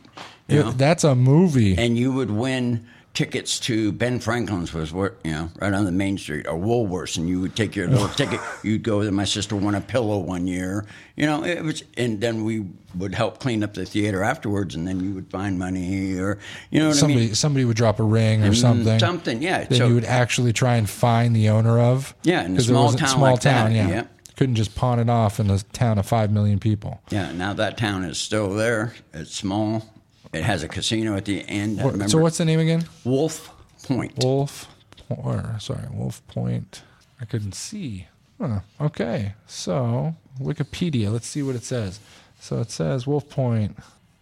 you 0.47 0.59
know, 0.63 0.71
that's 0.71 1.03
a 1.03 1.15
movie. 1.15 1.77
and 1.77 1.97
you 1.97 2.13
would 2.13 2.31
win 2.31 2.85
tickets 3.17 3.59
to 3.61 3.91
Ben 3.91 4.19
Franklin's 4.19 4.71
was 4.75 4.93
where 4.93 5.13
you 5.23 5.31
know 5.31 5.49
right 5.59 5.73
on 5.73 5.85
the 5.85 5.91
main 5.91 6.19
street 6.19 6.45
or 6.45 6.53
Woolworths, 6.53 7.17
and 7.17 7.27
you 7.27 7.41
would 7.41 7.55
take 7.55 7.75
your 7.75 7.87
little 7.87 8.07
ticket. 8.21 8.39
You'd 8.63 8.83
go. 8.83 9.01
there. 9.01 9.11
My 9.11 9.23
sister 9.25 9.55
won 9.55 9.73
a 9.73 9.81
pillow 9.81 10.19
one 10.19 10.45
year. 10.45 10.85
You 11.15 11.25
know 11.25 11.43
it 11.43 11.63
was, 11.63 11.83
and 11.97 12.21
then 12.21 12.43
we 12.43 12.65
would 12.95 13.15
help 13.15 13.39
clean 13.39 13.63
up 13.63 13.73
the 13.73 13.85
theater 13.85 14.21
afterwards, 14.23 14.75
and 14.75 14.87
then 14.87 14.99
you 14.99 15.13
would 15.15 15.31
find 15.31 15.57
money 15.57 16.15
or 16.19 16.37
you 16.69 16.79
know 16.79 16.89
what 16.89 16.95
somebody 16.97 17.21
I 17.23 17.25
mean. 17.25 17.35
somebody 17.35 17.65
would 17.65 17.75
drop 17.77 17.99
a 17.99 18.03
ring 18.03 18.43
or 18.43 18.51
Mm, 18.51 18.55
something. 18.61 18.99
something, 18.99 19.41
yeah. 19.41 19.63
Then 19.63 19.79
So- 19.79 19.87
you 19.87 19.95
would 19.95 20.05
actually 20.05 20.53
try 20.53 20.75
and 20.75 20.87
find 20.87 21.35
the 21.35 21.49
owner 21.49 21.79
of. 21.79 22.13
Yeah, 22.21 22.45
in 22.45 22.55
a 22.55 22.61
small 22.61 22.93
town 22.93 23.09
small 23.09 23.31
like 23.31 23.41
that, 23.41 23.63
town, 23.63 23.75
yeah. 23.75 23.89
yeah. 23.89 24.03
Couldn't 24.35 24.53
just 24.55 24.75
pawn 24.75 24.99
it 24.99 25.09
off 25.09 25.39
in 25.39 25.49
a 25.49 25.57
town 25.73 25.97
of 25.97 26.05
five 26.05 26.29
million 26.31 26.59
people. 26.59 27.01
Yeah, 27.09 27.31
now 27.31 27.53
that 27.53 27.75
town 27.79 28.03
is 28.03 28.19
still 28.19 28.53
there. 28.53 28.93
It's 29.11 29.33
small. 29.33 29.83
It 30.33 30.43
has 30.43 30.63
a 30.63 30.67
casino 30.67 31.15
at 31.15 31.25
the 31.25 31.47
end. 31.47 31.81
What- 31.81 32.09
so 32.09 32.17
what's 32.17 32.37
the 32.37 32.45
name 32.45 32.59
again? 32.59 32.85
Wolf 33.03 33.51
Point. 33.83 34.13
Wolf, 34.23 34.67
or 35.09 35.55
sorry, 35.59 35.87
Wolf 35.91 36.25
Point. 36.27 36.81
I 37.21 37.25
couldn't 37.25 37.53
see. 37.55 38.07
Huh, 38.39 38.59
okay, 38.79 39.33
so 39.47 40.15
Wikipedia. 40.39 41.11
Let's 41.11 41.27
see 41.27 41.41
what 41.41 41.55
it 41.55 41.63
says. 41.63 41.99
So 42.39 42.59
it 42.59 42.69
says 42.69 43.07
Wolf 43.07 43.29
Point 43.29 43.77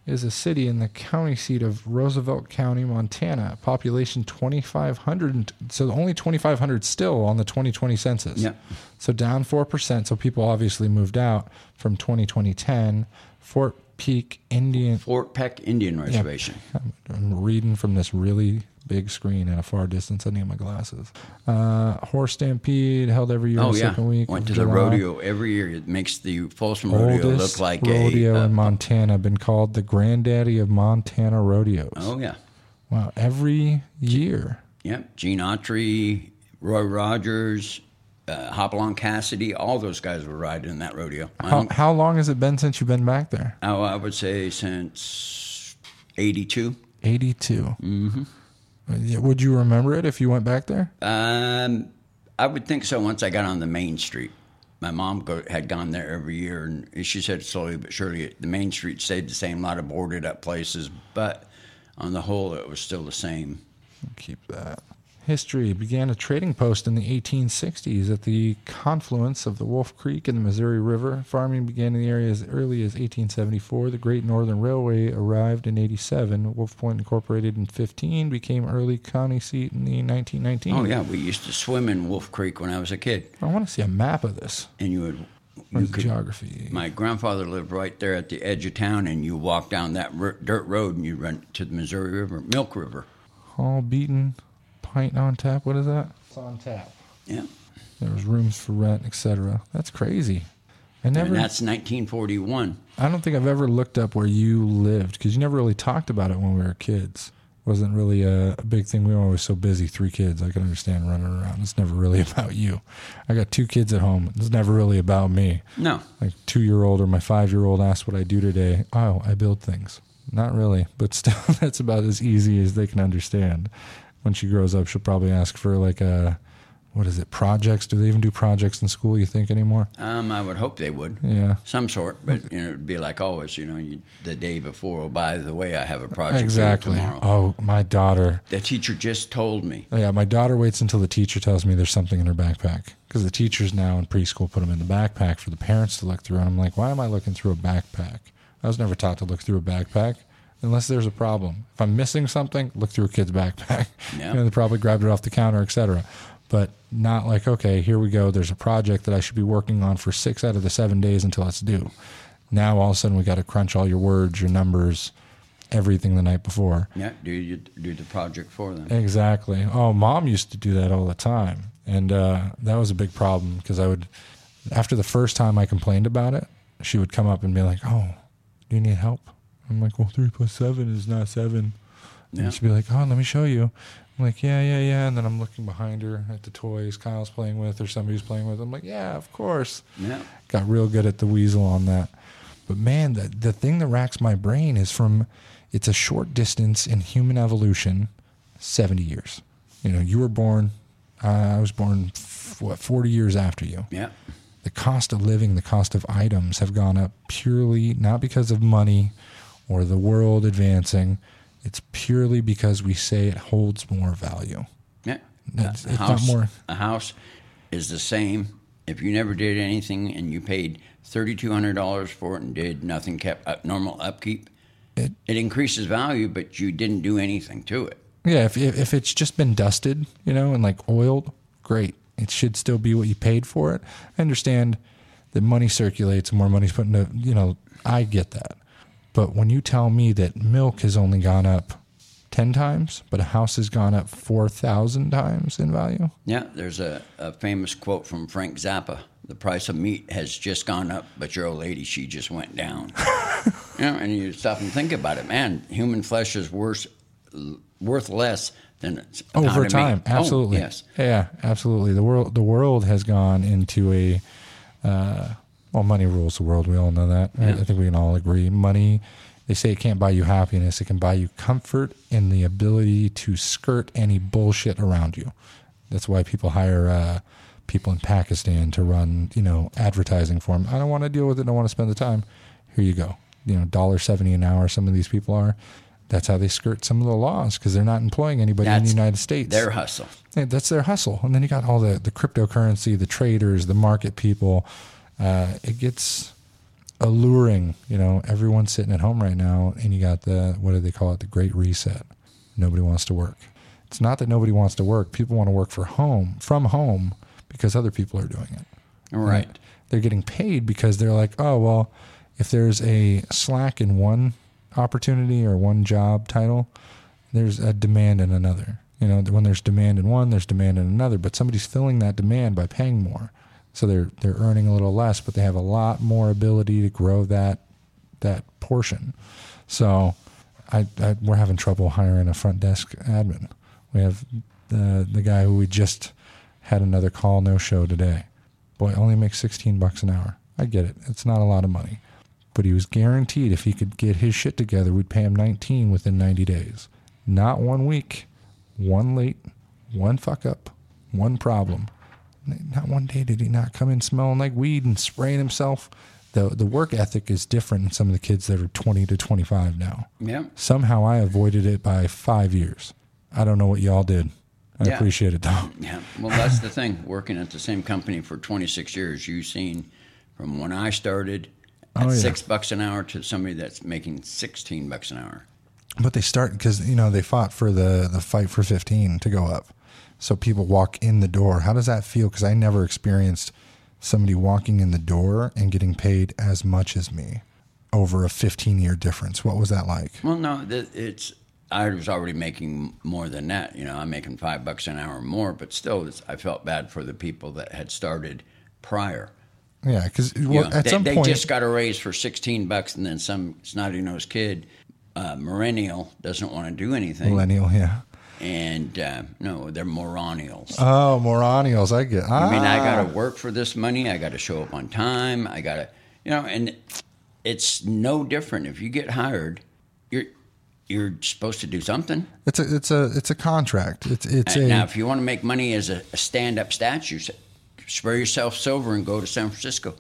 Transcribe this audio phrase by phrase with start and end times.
[0.05, 3.57] is a city in the county seat of Roosevelt County, Montana.
[3.63, 5.51] Population 2,500.
[5.69, 8.37] So only 2,500 still on the 2020 census.
[8.41, 8.53] Yeah.
[8.99, 10.05] So down 4%.
[10.07, 13.07] So people obviously moved out from 2020-10.
[13.39, 14.97] Fort Peak Indian.
[14.97, 16.55] Fort Peck Indian Reservation.
[16.73, 20.27] I'm, I'm reading from this really big screen at a far distance.
[20.27, 21.11] I need my glasses.
[21.47, 24.29] Uh, Horse Stampede held every year Oh the yeah, second week.
[24.29, 25.69] went to the rodeo every year.
[25.69, 28.41] It makes the Folsom Rodeo Oldest look like rodeo a.
[28.41, 31.93] uh, in Montana, been called the granddaddy of Montana rodeos.
[31.97, 32.35] oh yeah,
[32.91, 34.59] Wow, every year.
[34.83, 35.15] yep.
[35.15, 36.29] Gene Autry,
[36.61, 37.81] Roy Rogers,
[38.27, 41.29] uh, Hopalong Cassidy, all those guys were riding in that rodeo.
[41.39, 43.57] How, unc- how long has it been since you've been back there?
[43.63, 45.75] oh, I would say since
[46.17, 46.75] '82.
[47.03, 47.75] 82.
[47.81, 49.21] Mm-hmm.
[49.21, 50.91] Would you remember it if you went back there?
[51.01, 51.89] Um,
[52.37, 52.99] I would think so.
[52.99, 54.31] Once I got on the main street,
[54.79, 58.47] my mom go, had gone there every year, and she said slowly but surely the
[58.47, 59.63] main street stayed the same.
[59.63, 61.49] A lot of boarded up places, but
[61.97, 63.59] on the whole, it was still the same.
[64.17, 64.83] Keep that.
[65.25, 70.27] History began a trading post in the 1860s at the confluence of the Wolf Creek
[70.27, 71.23] and the Missouri River.
[71.25, 73.89] Farming began in the area as early as 1874.
[73.89, 76.53] The Great Northern Railway arrived in 87.
[76.55, 80.75] Wolf Point Incorporated in 15 became early county seat in the 1919.
[80.75, 83.47] Oh yeah, we used to swim in Wolf Creek when I was a kid, I
[83.47, 84.67] want to see a map of this.
[84.79, 85.25] and you would.
[85.71, 86.67] You could, geography?
[86.71, 90.11] my grandfather lived right there at the edge of town, and you walk down that
[90.17, 93.05] r- dirt road, and you run to the Missouri River, Milk River.
[93.57, 94.35] All beaten,
[94.95, 95.65] pint on tap.
[95.65, 96.07] What is that?
[96.29, 96.89] It's on tap.
[97.25, 97.41] Yeah,
[97.99, 99.61] There was rooms for rent, etc.
[99.73, 100.43] That's crazy.
[101.03, 101.27] I never.
[101.27, 102.77] and that's 1941.
[102.97, 106.09] I don't think I've ever looked up where you lived because you never really talked
[106.09, 107.33] about it when we were kids.
[107.65, 109.03] Wasn't really a, a big thing.
[109.03, 110.41] We were always so busy, three kids.
[110.41, 111.59] I can understand running around.
[111.61, 112.79] It's never really about you.
[113.27, 114.31] I got two kids at home.
[114.37, 115.61] It's never really about me.
[115.75, 118.85] No, Like two year old or my five year old asked what I do today.
[118.93, 119.99] Oh, I build things.
[120.31, 123.69] Not really, but still, that's about as easy as they can understand.
[124.25, 126.39] When she grows up, she'll probably ask for like a,
[126.93, 127.85] what is it, projects?
[127.85, 129.19] Do they even do projects in school?
[129.19, 129.87] You think anymore?
[129.99, 131.19] um, I would hope they would.
[131.21, 131.57] Yeah.
[131.63, 133.55] some sort, but you know, it'd be like always.
[133.55, 135.01] You know, you, the day before.
[135.01, 136.95] Oh, by the way, I have a project Exactly.
[136.95, 137.19] tomorrow.
[137.21, 138.41] Oh, my daughter.
[138.49, 139.85] The teacher just told me.
[139.91, 143.23] Yeah, my daughter waits until the teacher tells me there's something in her backpack because
[143.23, 146.23] the teachers now in preschool put them in the backpack for the parents to look
[146.23, 146.37] through.
[146.39, 148.21] And I'm like, why am I looking through a backpack?
[148.63, 150.15] I was never taught to look through a backpack.
[150.61, 151.65] Unless there's a problem.
[151.73, 153.87] If I'm missing something, look through a kid's backpack.
[154.17, 154.29] Yeah.
[154.29, 156.05] You know, they probably grabbed it off the counter, etc.
[156.47, 158.31] But not like, okay, here we go.
[158.31, 161.01] There's a project that I should be working on for six out of the seven
[161.01, 161.89] days until it's due.
[162.51, 165.11] Now all of a sudden we got to crunch all your words, your numbers,
[165.71, 166.87] everything the night before.
[166.95, 168.87] Yeah, do you do the project for them?
[168.95, 169.65] Exactly.
[169.73, 173.13] Oh, mom used to do that all the time, and uh, that was a big
[173.13, 174.07] problem because I would,
[174.71, 176.45] after the first time I complained about it,
[176.81, 178.13] she would come up and be like, "Oh,
[178.69, 179.19] do you need help?"
[179.69, 181.73] I'm like, "Well, three plus seven is not seven.
[182.31, 182.43] Yeah.
[182.43, 183.71] And she'd be like, "Oh, let me show you."
[184.17, 187.29] I'm like, "Yeah, yeah, yeah," and then I'm looking behind her at the toys Kyle's
[187.29, 188.59] playing with or somebody's playing with.
[188.61, 190.21] I'm like, "Yeah, of course." Yeah.
[190.47, 192.09] got real good at the weasel on that.
[192.67, 195.27] But man, the the thing that racks my brain is from
[195.71, 198.07] it's a short distance in human evolution,
[198.59, 199.41] seventy years.
[199.83, 200.71] You know, you were born,
[201.23, 203.85] uh, I was born, f- what forty years after you.
[203.91, 204.09] Yeah.
[204.63, 208.63] The cost of living, the cost of items have gone up purely not because of
[208.63, 209.11] money
[209.67, 211.17] or the world advancing.
[211.63, 214.65] It's purely because we say it holds more value.
[215.03, 215.17] Yeah.
[215.53, 217.13] It's- a it's not house, more- A house
[217.71, 218.59] is the same.
[218.87, 222.53] If you never did anything and you paid thirty two hundred dollars for it and
[222.53, 224.49] did nothing, kept up normal upkeep,
[224.95, 227.97] It- it increases value, but you didn't do anything to it.
[228.23, 231.31] Yeah, if, if if it's just been dusted, you know, and like oiled,
[231.63, 231.95] great.
[232.17, 233.81] It should still be what you paid for it.
[234.17, 234.77] I understand
[235.31, 238.55] that money circulates, more money's put into, you know, I get that.
[239.15, 241.81] But when you tell me that milk has only gone up
[242.31, 247.01] 10 times, but a house has gone up 4,000 times in value, Yeah, there's a,
[247.17, 248.99] a famous quote from Frank Zappa.
[249.25, 252.57] The price of meat has just gone up, but your old lady, she just went
[252.57, 252.91] down.
[253.79, 255.65] you know, and you stop and think about it, man.
[255.69, 256.85] Human flesh is worse,
[257.79, 259.03] worth less than
[259.33, 260.03] over time.
[260.05, 260.57] Oh, absolutely.
[260.57, 260.83] yes.
[260.97, 261.93] Yeah, absolutely.
[261.93, 264.21] The world the world has gone into a
[264.83, 265.29] uh,
[265.75, 266.65] well, money rules the world.
[266.67, 267.31] We all know that.
[267.37, 267.51] I- Yeah.
[267.59, 268.49] I think we can all agree.
[268.49, 269.01] Money.
[269.47, 270.81] They say it can't buy you happiness.
[270.81, 275.31] It can buy you comfort and the ability to skirt any bullshit around you.
[275.91, 277.19] That's why people hire uh,
[277.67, 280.67] people in Pakistan to run, you know, advertising for them.
[280.73, 281.43] I don't want to deal with it.
[281.43, 282.23] I don't want to spend the time.
[282.75, 283.17] Here you go.
[283.45, 284.67] You know, dollar seventy an hour.
[284.67, 285.55] Some of these people are.
[286.09, 288.89] That's how they skirt some of the laws because they're not employing anybody in the
[288.89, 289.49] United States.
[289.49, 290.07] Their hustle.
[290.35, 291.19] Yeah, that's their hustle.
[291.23, 294.65] And then you got all the, the cryptocurrency, the traders, the market people.
[295.19, 296.33] Uh, it gets
[296.99, 297.75] alluring.
[297.89, 300.91] You know, everyone's sitting at home right now, and you got the, what do they
[300.91, 301.19] call it?
[301.19, 302.05] The great reset.
[302.57, 303.37] Nobody wants to work.
[303.87, 305.11] It's not that nobody wants to work.
[305.11, 307.15] People want to work for home, from home,
[307.49, 308.65] because other people are doing it.
[309.11, 309.59] Right.
[309.89, 311.91] They're getting paid because they're like, oh, well,
[312.37, 314.33] if there's a slack in one
[314.75, 316.67] opportunity or one job title,
[317.31, 318.79] there's a demand in another.
[318.99, 322.15] You know, when there's demand in one, there's demand in another, but somebody's filling that
[322.15, 323.31] demand by paying more.
[323.75, 326.89] So they're they're earning a little less, but they have a lot more ability to
[326.89, 327.59] grow that
[328.21, 329.13] that portion.
[329.67, 330.15] So
[330.71, 333.51] I, I we're having trouble hiring a front desk admin.
[333.93, 334.25] We have
[334.69, 336.13] the the guy who we just
[336.61, 338.23] had another call no show today.
[338.77, 340.37] Boy, only makes 16 bucks an hour.
[340.57, 340.95] I get it.
[341.07, 341.99] It's not a lot of money.
[342.53, 345.91] But he was guaranteed if he could get his shit together, we'd pay him 19
[345.91, 346.87] within 90 days.
[347.27, 348.27] Not one week,
[348.77, 349.37] one late,
[349.93, 350.69] one fuck up,
[351.11, 351.87] one problem.
[352.45, 355.89] Not one day did he not come in smelling like weed and spraying himself.
[356.33, 359.17] The the work ethic is different in some of the kids that are 20 to
[359.17, 360.07] 25 now.
[360.19, 360.45] Yeah.
[360.55, 362.93] Somehow I avoided it by 5 years.
[363.35, 364.29] I don't know what y'all did.
[364.79, 364.95] I Yeah.
[364.95, 365.69] appreciate it though.
[365.79, 366.01] Yeah.
[366.19, 367.03] Well, that's the thing.
[367.05, 369.85] Working at the same company for 26 years, you've seen
[370.35, 371.47] from when I started
[371.95, 372.17] at Oh, yeah.
[372.17, 375.45] six bucks an hour to somebody that's making 16 bucks an hour.
[376.01, 379.29] But they start because you know they fought for the the fight for 15 to
[379.29, 379.67] go up.
[380.19, 381.61] So people walk in the door.
[381.61, 382.29] How does that feel?
[382.29, 383.51] Because I never experienced
[383.99, 387.41] somebody walking in the door and getting paid as much as me
[387.91, 389.43] over a 15 year difference.
[389.43, 390.11] What was that like?
[390.23, 391.33] Well, no, it's.
[391.71, 393.75] I was already making more than that.
[393.75, 396.91] You know, I'm making five bucks an hour more, but still, it's, I felt bad
[396.91, 398.43] for the people that had started
[398.83, 399.31] prior.
[399.83, 402.95] Yeah, because well, at they, some they point, just got a raise for 16 bucks,
[402.95, 404.67] and then some snotty nosed kid,
[405.15, 407.29] uh, millennial, doesn't want to do anything.
[407.29, 408.01] millennial, yeah.
[408.41, 410.75] And uh, no, they're moronials.
[410.79, 412.23] Oh, moronials, I get.
[412.29, 413.07] I mean, I got Ah.
[413.07, 414.09] to work for this money.
[414.09, 415.47] I got to show up on time.
[415.47, 415.89] I got to,
[416.25, 416.75] you know, and
[417.43, 418.67] it's no different.
[418.67, 419.61] If you get hired,
[420.11, 420.23] you're
[420.87, 422.27] you're supposed to do something.
[422.45, 424.05] It's a it's a it's a contract.
[424.07, 427.17] It's it's a now, if you want to make money as a, a stand-up statue,
[427.17, 427.31] s-
[427.87, 429.95] spray yourself silver and go to San Francisco.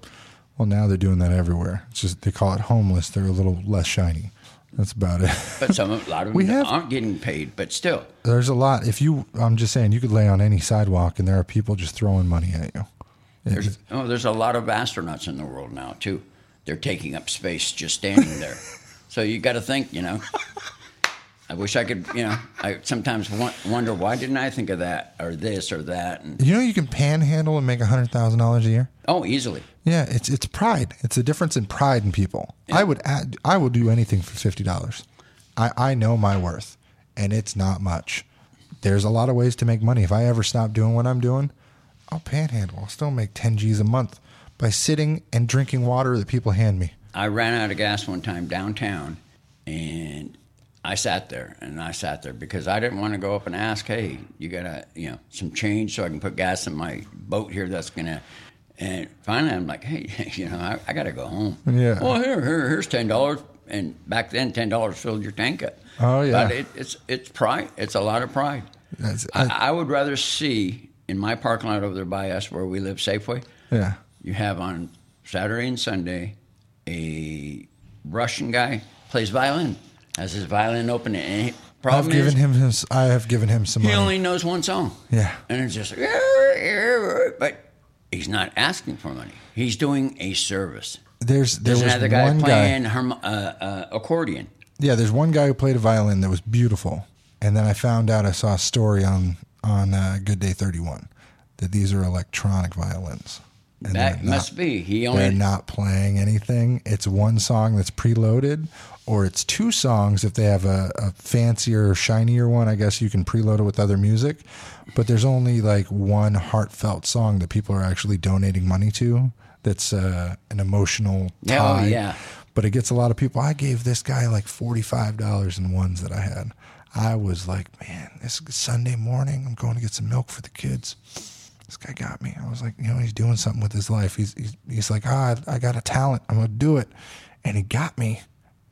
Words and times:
well 0.57 0.65
now 0.67 0.87
they're 0.87 0.97
doing 0.97 1.19
that 1.19 1.31
everywhere. 1.31 1.83
It's 1.91 2.01
just 2.01 2.21
they 2.21 2.31
call 2.31 2.53
it 2.53 2.59
homeless. 2.61 3.09
They're 3.09 3.23
a 3.25 3.31
little 3.31 3.61
less 3.65 3.87
shiny. 3.87 4.31
That's 4.77 4.91
about 4.91 5.21
it. 5.21 5.29
But 5.59 5.73
some, 5.73 5.91
a 5.91 5.97
lot 6.09 6.27
of 6.27 6.33
We 6.33 6.43
them 6.45 6.55
have- 6.57 6.67
aren't 6.67 6.89
getting 6.89 7.17
paid. 7.17 7.55
But 7.55 7.71
still, 7.71 8.05
There's 8.23 8.49
a 8.49 8.53
lot. 8.53 8.85
If 8.87 9.01
you, 9.01 9.25
I'm 9.33 9.55
just 9.55 9.71
saying, 9.73 9.91
you 9.93 9.99
could 10.01 10.11
lay 10.11 10.27
on 10.27 10.41
any 10.41 10.59
sidewalk 10.59 11.17
and 11.19 11.27
there 11.27 11.39
are 11.39 11.43
people 11.45 11.75
just 11.75 11.95
throwing 11.95 12.27
money 12.27 12.51
at 12.53 12.75
you. 12.75 12.85
there's 13.45 13.77
oh, 13.91 14.05
there's 14.07 14.25
a 14.25 14.31
lot 14.31 14.55
of 14.55 14.65
astronauts 14.65 15.27
in 15.27 15.37
the 15.37 15.45
world 15.45 15.71
now 15.71 15.95
too. 15.99 16.21
They're 16.65 16.75
taking 16.75 17.15
up 17.15 17.29
space 17.29 17.71
just 17.71 17.95
standing 17.95 18.39
there. 18.39 18.57
So 19.07 19.21
you 19.21 19.39
got 19.39 19.53
to 19.53 19.61
think, 19.61 19.93
you 19.93 20.01
know. 20.01 20.19
I 21.49 21.53
wish 21.53 21.75
I 21.75 21.83
could, 21.83 22.07
you 22.15 22.23
know. 22.23 22.35
I 22.61 22.79
sometimes 22.81 23.29
wonder 23.67 23.93
why 23.93 24.15
didn't 24.15 24.37
I 24.37 24.49
think 24.49 24.69
of 24.71 24.79
that 24.79 25.13
or 25.19 25.35
this 25.35 25.71
or 25.71 25.83
that, 25.83 26.23
and 26.23 26.41
You 26.41 26.55
know, 26.55 26.59
you 26.59 26.73
can 26.73 26.87
panhandle 26.87 27.57
and 27.57 27.67
make 27.67 27.81
a 27.81 27.85
hundred 27.85 28.11
thousand 28.11 28.39
dollars 28.39 28.65
a 28.65 28.69
year. 28.69 28.89
oh, 29.07 29.25
easily. 29.25 29.61
Yeah, 29.83 30.05
it's 30.09 30.27
it's 30.29 30.47
pride. 30.47 30.95
It's 31.01 31.17
a 31.17 31.23
difference 31.23 31.55
in 31.55 31.65
pride 31.67 32.03
in 32.03 32.11
people. 32.11 32.55
I 32.71 32.83
would 32.83 32.99
add, 33.05 33.37
I 33.45 33.57
will 33.57 33.69
do 33.69 33.89
anything 33.91 34.21
for 34.21 34.35
fifty 34.35 34.63
dollars. 34.63 35.03
I 35.55 35.71
I 35.77 35.93
know 35.93 36.17
my 36.17 36.35
worth, 36.37 36.77
and 37.15 37.31
it's 37.31 37.55
not 37.55 37.79
much. 37.81 38.25
There's 38.81 39.03
a 39.03 39.09
lot 39.09 39.29
of 39.29 39.35
ways 39.35 39.55
to 39.57 39.65
make 39.65 39.81
money. 39.83 40.01
If 40.03 40.11
I 40.11 40.25
ever 40.25 40.41
stop 40.43 40.73
doing 40.73 40.95
what 40.95 41.05
I'm 41.05 41.19
doing, 41.19 41.51
I'll 42.09 42.19
panhandle. 42.21 42.79
I'll 42.81 42.87
still 42.87 43.11
make 43.11 43.31
ten 43.35 43.55
G's 43.57 43.79
a 43.79 43.83
month 43.83 44.19
by 44.57 44.71
sitting 44.71 45.21
and 45.31 45.47
drinking 45.47 45.85
water 45.85 46.17
that 46.17 46.27
people 46.27 46.53
hand 46.53 46.79
me. 46.79 46.93
I 47.13 47.27
ran 47.27 47.53
out 47.53 47.69
of 47.69 47.77
gas 47.77 48.07
one 48.07 48.21
time 48.21 48.47
downtown, 48.47 49.17
and 49.67 50.35
I 50.85 50.95
sat 50.95 51.29
there 51.29 51.55
and 51.61 51.81
I 51.81 51.91
sat 51.91 52.21
there 52.23 52.33
because 52.33 52.67
I 52.67 52.79
didn't 52.79 52.99
want 52.99 53.13
to 53.13 53.17
go 53.19 53.35
up 53.35 53.47
and 53.47 53.55
ask, 53.55 53.85
"Hey, 53.85 54.19
you 54.37 54.49
got 54.49 54.65
a 54.65 54.85
you 54.95 55.09
know 55.11 55.19
some 55.29 55.51
change 55.51 55.95
so 55.95 56.03
I 56.03 56.09
can 56.09 56.19
put 56.19 56.35
gas 56.35 56.67
in 56.67 56.73
my 56.75 57.03
boat 57.13 57.51
here?" 57.51 57.67
That's 57.67 57.89
gonna. 57.89 58.21
And 58.77 59.07
finally, 59.23 59.53
I'm 59.53 59.67
like, 59.67 59.83
"Hey, 59.83 60.07
you 60.35 60.49
know, 60.49 60.57
I, 60.57 60.79
I 60.87 60.93
got 60.93 61.03
to 61.03 61.11
go 61.11 61.27
home." 61.27 61.57
Yeah. 61.65 62.01
Well, 62.01 62.21
here, 62.21 62.41
here, 62.41 62.69
here's 62.69 62.87
ten 62.87 63.07
dollars, 63.07 63.39
and 63.67 63.95
back 64.07 64.29
then, 64.31 64.51
ten 64.53 64.69
dollars 64.69 64.97
filled 64.97 65.23
your 65.23 65.31
tank 65.31 65.63
up. 65.63 65.77
Oh, 65.99 66.21
yeah. 66.21 66.43
But 66.43 66.51
it, 66.55 66.65
it's 66.75 66.97
it's 67.07 67.29
pride. 67.29 67.69
It's 67.77 67.95
a 67.95 68.01
lot 68.01 68.21
of 68.21 68.31
pride. 68.33 68.63
That's- 68.99 69.27
I, 69.33 69.67
I 69.67 69.71
would 69.71 69.87
rather 69.87 70.15
see 70.17 70.89
in 71.07 71.17
my 71.17 71.35
parking 71.35 71.69
lot 71.69 71.83
over 71.83 71.93
there 71.95 72.05
by 72.05 72.31
us 72.31 72.51
where 72.51 72.65
we 72.65 72.79
live, 72.79 72.97
Safeway 72.97 73.43
Yeah, 73.71 73.93
you 74.21 74.33
have 74.33 74.59
on 74.59 74.89
Saturday 75.23 75.67
and 75.67 75.79
Sunday 75.79 76.35
a 76.87 77.67
Russian 78.03 78.51
guy 78.51 78.81
plays 79.09 79.29
violin, 79.29 79.75
has 80.17 80.33
his 80.33 80.45
violin 80.45 80.89
open, 80.89 81.15
and 81.15 81.41
he, 81.43 81.47
I've 81.49 81.81
problem 81.81 82.11
is 82.13 82.33
given 82.33 82.35
him 82.39 82.53
his. 82.53 82.85
I 82.89 83.03
have 83.05 83.27
given 83.27 83.49
him 83.49 83.65
some 83.65 83.83
money. 83.83 83.91
he 83.93 83.95
money. 83.97 84.15
only 84.15 84.17
knows 84.19 84.43
one 84.43 84.63
song. 84.63 84.95
Yeah. 85.11 85.35
and 85.49 85.61
it's 85.61 85.75
just 85.75 85.93
but 87.39 87.71
he's 88.11 88.27
not 88.27 88.51
asking 88.55 88.97
for 88.97 89.09
money. 89.09 89.33
He's 89.53 89.75
doing 89.75 90.17
a 90.19 90.33
service. 90.33 90.97
There's 91.19 91.59
there 91.59 91.75
There's 91.75 91.81
another 91.81 92.07
guy 92.07 92.23
one 92.25 92.39
guy. 92.39 92.45
playing 92.45 92.85
uh, 92.85 93.55
uh, 93.61 93.85
accordion. 93.91 94.47
Yeah, 94.79 94.95
there's 94.95 95.11
one 95.11 95.31
guy 95.31 95.47
who 95.47 95.53
played 95.53 95.75
a 95.75 95.79
violin 95.79 96.21
that 96.21 96.29
was 96.29 96.41
beautiful, 96.41 97.07
and 97.41 97.55
then 97.55 97.65
I 97.65 97.73
found 97.73 98.09
out 98.09 98.25
I 98.25 98.31
saw 98.31 98.55
a 98.55 98.59
story 98.59 99.03
on 99.03 99.37
on 99.63 99.93
uh, 99.93 100.19
Good 100.23 100.39
Day 100.39 100.51
31 100.51 101.07
that 101.57 101.71
these 101.71 101.93
are 101.93 102.03
electronic 102.03 102.73
violins. 102.75 103.39
And 103.83 103.95
That 103.95 104.23
must 104.23 104.53
not, 104.53 104.57
be. 104.57 104.81
He 104.81 105.05
They're 105.05 105.31
not 105.31 105.67
playing 105.67 106.17
anything. 106.17 106.81
It's 106.85 107.05
one 107.07 107.39
song 107.39 107.75
that's 107.75 107.91
preloaded, 107.91 108.67
or 109.05 109.25
it's 109.25 109.43
two 109.43 109.71
songs 109.71 110.23
if 110.23 110.33
they 110.33 110.45
have 110.45 110.65
a, 110.65 110.91
a 110.97 111.11
fancier, 111.11 111.93
shinier 111.93 112.47
one. 112.49 112.67
I 112.67 112.75
guess 112.75 113.01
you 113.01 113.09
can 113.09 113.25
preload 113.25 113.59
it 113.59 113.63
with 113.63 113.79
other 113.79 113.97
music, 113.97 114.37
but 114.95 115.07
there's 115.07 115.25
only 115.25 115.61
like 115.61 115.87
one 115.87 116.35
heartfelt 116.35 117.05
song 117.05 117.39
that 117.39 117.49
people 117.49 117.75
are 117.75 117.83
actually 117.83 118.17
donating 118.17 118.67
money 118.67 118.91
to. 118.91 119.31
That's 119.63 119.93
uh, 119.93 120.35
an 120.51 120.59
emotional 120.59 121.31
Yeah, 121.41 121.61
oh, 121.61 121.75
tie. 121.75 121.87
yeah. 121.87 122.15
But 122.53 122.65
it 122.65 122.69
gets 122.69 122.89
a 122.89 122.93
lot 122.93 123.11
of 123.11 123.17
people. 123.17 123.41
I 123.41 123.53
gave 123.53 123.83
this 123.83 124.01
guy 124.01 124.27
like 124.27 124.47
forty 124.47 124.81
five 124.81 125.17
dollars 125.17 125.57
in 125.57 125.73
ones 125.73 126.01
that 126.01 126.11
I 126.11 126.21
had. 126.21 126.51
I 126.95 127.15
was 127.15 127.45
like, 127.47 127.67
man, 127.85 128.09
this 128.23 128.39
is 128.47 128.55
Sunday 128.55 128.95
morning. 128.95 129.43
I'm 129.45 129.55
going 129.55 129.75
to 129.75 129.81
get 129.81 129.91
some 129.91 130.07
milk 130.07 130.29
for 130.29 130.41
the 130.41 130.49
kids 130.49 130.95
this 131.65 131.77
guy 131.77 131.93
got 131.93 132.21
me. 132.21 132.35
I 132.41 132.49
was 132.49 132.61
like, 132.61 132.73
you 132.79 132.87
know, 132.87 132.97
he's 132.97 133.13
doing 133.13 133.35
something 133.35 133.61
with 133.61 133.71
his 133.73 133.89
life. 133.89 134.15
He's 134.15 134.33
he's, 134.35 134.55
he's 134.69 134.91
like, 134.91 135.03
ah, 135.05 135.35
I, 135.47 135.55
I 135.55 135.59
got 135.59 135.75
a 135.75 135.81
talent. 135.81 136.23
I'm 136.29 136.35
gonna 136.35 136.47
do 136.47 136.77
it, 136.77 136.87
and 137.43 137.55
he 137.57 137.63
got 137.63 137.97
me. 137.97 138.21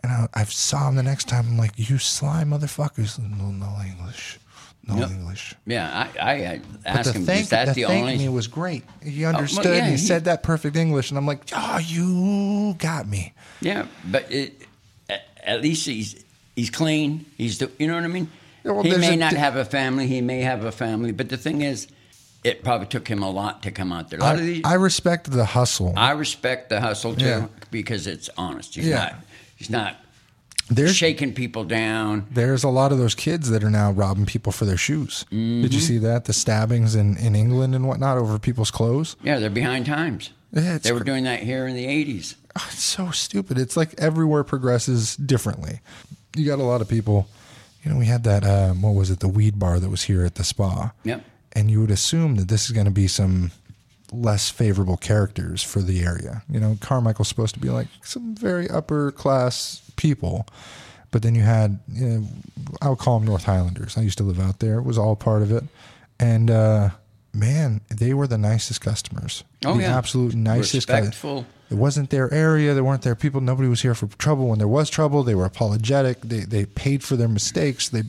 And 0.03 0.11
I, 0.11 0.27
I 0.33 0.43
saw 0.43 0.89
him 0.89 0.95
the 0.95 1.03
next 1.03 1.29
time. 1.29 1.45
I'm 1.47 1.57
like, 1.57 1.71
you 1.77 1.97
sly 1.97 2.43
motherfuckers. 2.43 3.17
No, 3.19 3.45
no 3.51 3.73
English, 3.85 4.37
no. 4.85 4.95
English. 5.07 5.55
yeah. 5.65 6.09
I, 6.19 6.19
I, 6.19 6.31
I 6.33 6.61
But 6.83 6.85
asked 6.85 7.13
the 7.13 7.19
him, 7.19 7.25
thank, 7.25 7.41
is 7.43 7.49
that 7.51 7.67
the 7.69 7.73
the, 7.73 7.83
thank 7.83 8.01
only? 8.03 8.17
me 8.17 8.27
was 8.29 8.47
great. 8.47 8.83
He 9.01 9.21
well, 9.23 9.33
understood. 9.35 9.63
yeah, 9.65 9.71
and 9.75 9.85
he, 9.85 9.91
he- 9.93 9.97
said 9.97 10.25
that 10.25 10.43
perfect 10.43 10.75
English, 10.75 11.09
and 11.09 11.17
I'm 11.17 11.25
like, 11.25 11.43
oh, 11.55 11.77
you 11.79 12.75
got 12.79 13.07
me. 13.07 13.33
Yeah, 13.61 13.87
but 14.05 14.29
it, 14.31 14.67
at, 15.09 15.21
at 15.43 15.61
least 15.61 15.85
he's 15.85 16.21
he's 16.55 16.69
clean. 16.69 17.25
He's 17.37 17.57
do, 17.57 17.71
you 17.79 17.87
know 17.87 17.95
what 17.95 18.03
I 18.03 18.07
mean. 18.07 18.29
Yeah, 18.65 18.71
well, 18.73 18.83
he 18.83 18.97
may 18.97 19.15
not 19.15 19.31
di- 19.31 19.37
have 19.37 19.55
a 19.55 19.63
family. 19.65 20.07
He 20.07 20.19
may 20.21 20.41
have 20.41 20.65
a 20.65 20.71
family, 20.73 21.11
but 21.13 21.29
the 21.29 21.37
thing 21.37 21.61
is, 21.61 21.87
it 22.43 22.63
probably 22.63 22.87
took 22.87 23.07
him 23.07 23.23
a 23.23 23.29
lot 23.29 23.63
to 23.63 23.71
come 23.71 23.91
out 23.91 24.09
there. 24.09 24.19
A 24.19 24.23
lot 24.23 24.35
of 24.35 24.41
I, 24.41 24.43
these, 24.45 24.61
I 24.65 24.73
respect 24.75 25.31
the 25.31 25.45
hustle. 25.45 25.93
I 25.95 26.11
respect 26.11 26.69
the 26.69 26.81
hustle 26.81 27.15
too 27.15 27.25
Yeah. 27.25 27.47
because 27.71 28.07
it's 28.07 28.29
honest. 28.37 28.75
He's 28.75 28.85
Yeah. 28.87 28.95
not. 28.95 29.15
He's 29.55 29.69
not 29.69 29.95
There's 30.69 30.95
shaking 30.95 31.33
people 31.33 31.63
down. 31.63 32.25
There's 32.31 32.63
a 32.63 32.69
lot 32.69 32.91
of 32.91 32.97
those 32.97 33.15
kids 33.15 33.49
that 33.49 33.63
are 33.63 33.69
now 33.69 33.91
robbing 33.91 34.25
people 34.25 34.51
for 34.51 34.65
their 34.65 34.77
shoes. 34.77 35.25
Did 35.29 35.37
you 35.37 35.67
Mm-hmm. 35.69 35.79
see 35.79 35.97
that? 35.99 36.25
The 36.25 36.33
stabbings 36.33 36.95
in, 36.95 37.17
in 37.17 37.35
England 37.35 37.75
and 37.75 37.87
whatnot 37.87 38.17
over 38.17 38.37
people's 38.39 38.71
clothes. 38.71 39.15
Yeah, 39.23 39.39
they're 39.39 39.49
behind 39.49 39.85
times. 39.85 40.31
Yeah, 40.51 40.77
they 40.77 40.91
were 40.91 40.99
cr- 40.99 41.05
doing 41.05 41.23
that 41.23 41.39
here 41.41 41.65
in 41.65 41.75
the 41.75 41.85
'80s. 41.85 42.35
Oh, 42.55 42.67
it's 42.71 42.83
so 42.83 43.09
stupid. 43.11 43.57
It's 43.57 43.75
like 43.75 43.95
everywhere 43.97 44.43
progresses 44.43 45.15
differently. 45.15 45.79
You 46.35 46.45
got 46.45 46.59
a 46.59 46.63
lot 46.63 46.79
of 46.81 46.87
people. 46.87 47.27
You 47.83 47.91
know, 47.91 47.97
we 47.97 48.05
had 48.05 48.23
that. 48.25 48.45
Um, 48.45 48.81
what 48.83 48.93
was 48.93 49.09
it? 49.09 49.19
The 49.19 49.27
weed 49.27 49.57
bar 49.57 49.79
that 49.79 49.89
was 49.89 50.03
here 50.03 50.23
at 50.23 50.35
the 50.35 50.43
spa. 50.43 50.91
Yep. 51.03 51.25
And 51.53 51.69
you 51.69 51.81
would 51.81 51.91
assume 51.91 52.35
that 52.35 52.47
this 52.47 52.65
is 52.65 52.71
going 52.71 52.85
to 52.85 52.91
be 52.91 53.07
some 53.07 53.51
less 54.11 54.49
favorable 54.49 54.97
characters 54.97 55.63
for 55.63 55.81
the 55.81 56.01
area. 56.01 56.43
You 56.49 56.59
know, 56.59 56.77
Carmichael's 56.81 57.27
supposed 57.27 57.53
to 57.55 57.59
be 57.59 57.69
like 57.69 57.87
some 58.03 58.35
very 58.35 58.69
upper 58.69 59.11
class 59.11 59.81
people. 59.95 60.47
But 61.11 61.21
then 61.21 61.35
you 61.35 61.43
had, 61.43 61.79
you 61.87 62.05
know, 62.07 62.27
I 62.81 62.89
would 62.89 62.97
call 62.97 63.19
them 63.19 63.27
North 63.27 63.43
Highlanders. 63.43 63.97
I 63.97 64.01
used 64.01 64.17
to 64.17 64.23
live 64.23 64.39
out 64.39 64.59
there. 64.59 64.79
It 64.79 64.83
was 64.83 64.97
all 64.97 65.15
part 65.15 65.43
of 65.43 65.51
it. 65.51 65.63
And 66.19 66.49
uh, 66.49 66.89
man, 67.33 67.81
they 67.89 68.13
were 68.13 68.27
the 68.27 68.37
nicest 68.37 68.81
customers. 68.81 69.43
Oh, 69.65 69.75
the 69.75 69.83
yeah. 69.83 69.97
absolute 69.97 70.33
nicest. 70.33 70.89
Respectful. 70.89 71.45
It 71.69 71.75
wasn't 71.75 72.09
their 72.09 72.31
area. 72.33 72.73
There 72.73 72.83
weren't 72.83 73.01
their 73.01 73.15
people. 73.15 73.41
Nobody 73.41 73.67
was 73.67 73.81
here 73.81 73.95
for 73.95 74.07
trouble. 74.17 74.49
When 74.49 74.59
there 74.59 74.67
was 74.67 74.89
trouble, 74.89 75.23
they 75.23 75.35
were 75.35 75.45
apologetic. 75.45 76.21
They 76.21 76.41
they 76.41 76.65
paid 76.65 77.03
for 77.03 77.15
their 77.15 77.27
mistakes. 77.27 77.89
They 77.89 78.03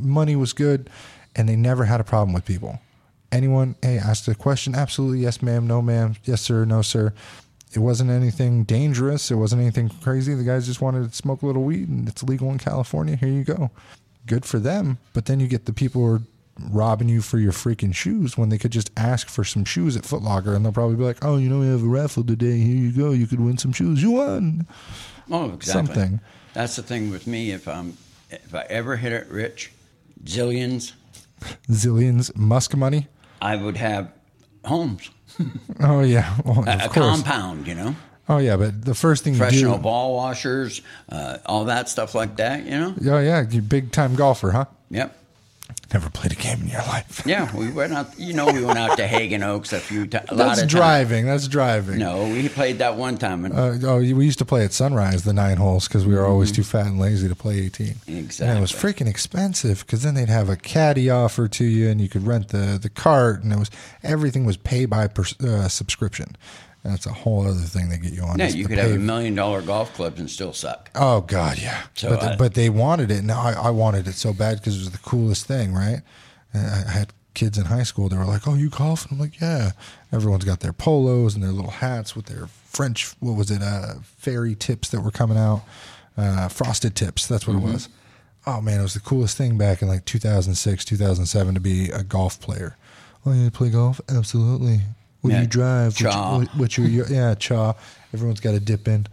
money 0.00 0.36
was 0.36 0.52
good, 0.52 0.90
and 1.36 1.48
they 1.48 1.56
never 1.56 1.84
had 1.84 2.00
a 2.00 2.04
problem 2.04 2.32
with 2.32 2.44
people. 2.44 2.80
Anyone, 3.32 3.74
hey, 3.82 3.98
asked 3.98 4.28
a 4.28 4.34
question, 4.34 4.74
absolutely 4.74 5.18
yes, 5.20 5.42
ma'am, 5.42 5.66
no, 5.66 5.82
ma'am, 5.82 6.14
yes, 6.24 6.40
sir, 6.40 6.64
no, 6.64 6.82
sir. 6.82 7.12
It 7.72 7.80
wasn't 7.80 8.10
anything 8.10 8.62
dangerous. 8.62 9.32
It 9.32 9.34
wasn't 9.34 9.62
anything 9.62 9.88
crazy. 9.88 10.34
The 10.34 10.44
guys 10.44 10.66
just 10.66 10.80
wanted 10.80 11.10
to 11.10 11.16
smoke 11.16 11.42
a 11.42 11.46
little 11.46 11.64
weed, 11.64 11.88
and 11.88 12.08
it's 12.08 12.22
legal 12.22 12.50
in 12.52 12.58
California. 12.58 13.16
Here 13.16 13.28
you 13.28 13.42
go. 13.42 13.72
Good 14.26 14.44
for 14.44 14.60
them. 14.60 14.98
But 15.12 15.26
then 15.26 15.40
you 15.40 15.48
get 15.48 15.66
the 15.66 15.72
people 15.72 16.00
who 16.00 16.14
are 16.14 16.22
robbing 16.70 17.08
you 17.08 17.20
for 17.20 17.38
your 17.38 17.50
freaking 17.50 17.92
shoes 17.92 18.38
when 18.38 18.48
they 18.48 18.58
could 18.58 18.70
just 18.70 18.92
ask 18.96 19.28
for 19.28 19.42
some 19.42 19.64
shoes 19.64 19.96
at 19.96 20.06
Foot 20.06 20.22
Locker, 20.22 20.54
and 20.54 20.64
they'll 20.64 20.72
probably 20.72 20.94
be 20.94 21.02
like, 21.02 21.24
"Oh, 21.24 21.36
you 21.36 21.48
know, 21.48 21.58
we 21.58 21.66
have 21.66 21.82
a 21.82 21.86
raffle 21.86 22.22
today. 22.22 22.58
Here 22.58 22.76
you 22.76 22.92
go. 22.92 23.10
You 23.10 23.26
could 23.26 23.40
win 23.40 23.58
some 23.58 23.72
shoes. 23.72 24.00
You 24.00 24.12
won." 24.12 24.68
Oh, 25.30 25.50
exactly. 25.50 25.94
Something. 25.94 26.20
That's 26.52 26.76
the 26.76 26.82
thing 26.82 27.10
with 27.10 27.26
me. 27.26 27.50
If 27.50 27.66
I'm, 27.66 27.96
if 28.30 28.54
I 28.54 28.62
ever 28.68 28.96
hit 28.96 29.12
it 29.12 29.26
rich, 29.28 29.72
zillions, 30.22 30.92
Zillions, 31.68 32.34
Musk 32.36 32.76
money. 32.76 33.08
I 33.42 33.56
would 33.56 33.76
have 33.76 34.10
homes, 34.64 35.10
Oh 35.80 36.00
yeah, 36.00 36.36
well, 36.44 36.64
a, 36.66 36.86
a 36.86 36.88
compound, 36.88 37.66
you 37.66 37.74
know, 37.74 37.94
Oh 38.28 38.38
yeah, 38.38 38.56
but 38.56 38.84
the 38.84 38.94
first 38.94 39.22
thing 39.24 39.34
you 39.34 39.38
professional 39.38 39.76
do. 39.76 39.82
ball 39.82 40.14
washers, 40.14 40.80
uh, 41.10 41.38
all 41.44 41.66
that 41.66 41.88
stuff 41.90 42.14
like 42.14 42.36
that, 42.36 42.64
you 42.64 42.70
know. 42.70 42.94
Oh 43.06 43.18
yeah, 43.18 43.44
you 43.48 43.60
big 43.60 43.92
time 43.92 44.14
golfer, 44.14 44.52
huh? 44.52 44.64
Yep. 44.90 45.14
Never 45.92 46.10
played 46.10 46.32
a 46.32 46.34
game 46.34 46.60
in 46.62 46.68
your 46.68 46.82
life. 46.82 47.22
Yeah, 47.24 47.54
we 47.56 47.70
went 47.70 47.92
out. 47.94 48.18
You 48.18 48.32
know, 48.32 48.46
we 48.52 48.64
went 48.64 48.78
out 48.78 48.96
to 48.96 49.06
Haggin 49.06 49.42
Oaks 49.42 49.72
a 49.72 49.78
few 49.78 50.06
times. 50.06 50.28
A 50.28 50.34
lot 50.34 50.48
That's 50.48 50.62
of 50.62 50.68
driving. 50.68 51.24
That's 51.24 51.46
driving. 51.46 51.98
No, 51.98 52.24
we 52.24 52.48
played 52.48 52.78
that 52.78 52.96
one 52.96 53.16
time. 53.16 53.44
And 53.44 53.54
Uh, 53.54 53.88
oh, 53.88 53.98
we 53.98 54.24
used 54.24 54.38
to 54.40 54.44
play 54.44 54.64
at 54.64 54.72
Sunrise, 54.72 55.22
the 55.24 55.32
nine 55.32 55.56
holes, 55.56 55.86
because 55.86 56.04
we 56.04 56.14
were 56.14 56.26
always 56.26 56.50
too 56.50 56.64
fat 56.64 56.86
and 56.86 56.98
lazy 56.98 57.28
to 57.28 57.36
play 57.36 57.60
18. 57.60 57.94
Exactly. 58.08 58.46
And 58.48 58.58
it 58.58 58.60
was 58.60 58.72
Mm-hmm. 58.72 58.86
Freaking 58.86 59.08
expensive 59.08 59.80
because 59.86 60.02
then 60.02 60.14
they'd 60.14 60.28
have 60.28 60.48
a 60.48 60.56
caddy 60.56 61.08
offer 61.10 61.46
to 61.48 61.64
you 61.64 61.88
and 61.88 62.00
you 62.00 62.08
could 62.08 62.26
rent 62.26 62.48
the, 62.48 62.78
the 62.80 62.90
cart 62.90 63.42
and 63.44 63.52
it 63.52 63.58
was 63.58 63.70
everything 64.02 64.44
was 64.44 64.56
pay 64.56 64.84
by 64.86 65.06
per, 65.06 65.24
uh, 65.46 65.68
subscription. 65.68 66.36
That's 66.84 67.06
a 67.06 67.12
whole 67.12 67.46
other 67.46 67.60
thing 67.60 67.88
they 67.88 67.96
get 67.96 68.12
you 68.12 68.22
on. 68.22 68.38
yeah, 68.38 68.48
you 68.48 68.64
the 68.64 68.68
could 68.68 68.78
have 68.78 68.92
a 68.92 68.98
million 68.98 69.34
dollar 69.34 69.62
golf 69.62 69.94
clubs 69.94 70.20
and 70.20 70.30
still 70.30 70.52
suck. 70.52 70.90
Oh 70.94 71.22
God, 71.22 71.58
yeah. 71.58 71.84
So, 71.94 72.10
but, 72.10 72.22
uh, 72.22 72.36
but 72.38 72.54
they 72.54 72.68
wanted 72.68 73.10
it, 73.10 73.18
and 73.20 73.32
I, 73.32 73.54
I 73.54 73.70
wanted 73.70 74.06
it 74.06 74.12
so 74.14 74.32
bad 74.34 74.58
because 74.58 74.76
it 74.76 74.80
was 74.80 74.90
the 74.90 74.98
coolest 74.98 75.46
thing, 75.46 75.72
right? 75.72 76.02
And 76.52 76.66
I 76.66 76.84
I 76.86 76.90
had 76.90 77.12
kids 77.32 77.56
in 77.58 77.64
high 77.64 77.82
school. 77.84 78.08
They 78.10 78.16
were 78.18 78.26
like, 78.26 78.46
"Oh, 78.46 78.54
you 78.54 78.68
golf?" 78.68 79.04
And 79.04 79.12
I'm 79.14 79.18
like, 79.18 79.40
"Yeah." 79.40 79.70
Everyone's 80.12 80.44
got 80.44 80.60
their 80.60 80.72
polos 80.74 81.34
and 81.34 81.42
their 81.42 81.50
little 81.52 81.70
hats 81.70 82.14
with 82.14 82.26
their 82.26 82.46
French. 82.66 83.06
What 83.18 83.32
was 83.36 83.50
it? 83.50 83.62
Uh, 83.62 83.94
fairy 84.18 84.54
tips 84.54 84.90
that 84.90 85.00
were 85.00 85.10
coming 85.10 85.38
out. 85.38 85.62
Uh, 86.16 86.46
frosted 86.48 86.94
tips. 86.94 87.26
That's 87.26 87.46
what 87.46 87.56
Mm-hmm. 87.56 87.68
it 87.68 87.72
was. 87.72 87.88
Oh 88.46 88.60
man, 88.60 88.78
it 88.78 88.82
was 88.82 88.92
the 88.94 89.00
coolest 89.00 89.38
thing 89.38 89.56
back 89.56 89.80
in 89.80 89.88
like 89.88 90.04
2006, 90.04 90.84
2007 90.84 91.54
to 91.54 91.60
be 91.60 91.88
a 91.88 92.04
golf 92.04 92.38
player. 92.40 92.76
Oh, 93.24 93.32
you 93.32 93.50
play 93.50 93.70
golf? 93.70 94.02
Absolutely. 94.08 94.80
What 95.24 95.30
do 95.32 95.40
you 95.40 95.46
drive? 95.46 95.86
What's 95.92 96.00
your- 96.00 96.12
what- 96.12 96.56
what's 96.56 96.76
your, 96.78 96.86
your 96.86 97.06
yeah 97.08 97.34
chaw? 97.34 97.72
Everyone's 98.12 98.40
got 98.40 98.52
to 98.52 98.60
dip 98.60 98.86
in. 98.86 99.06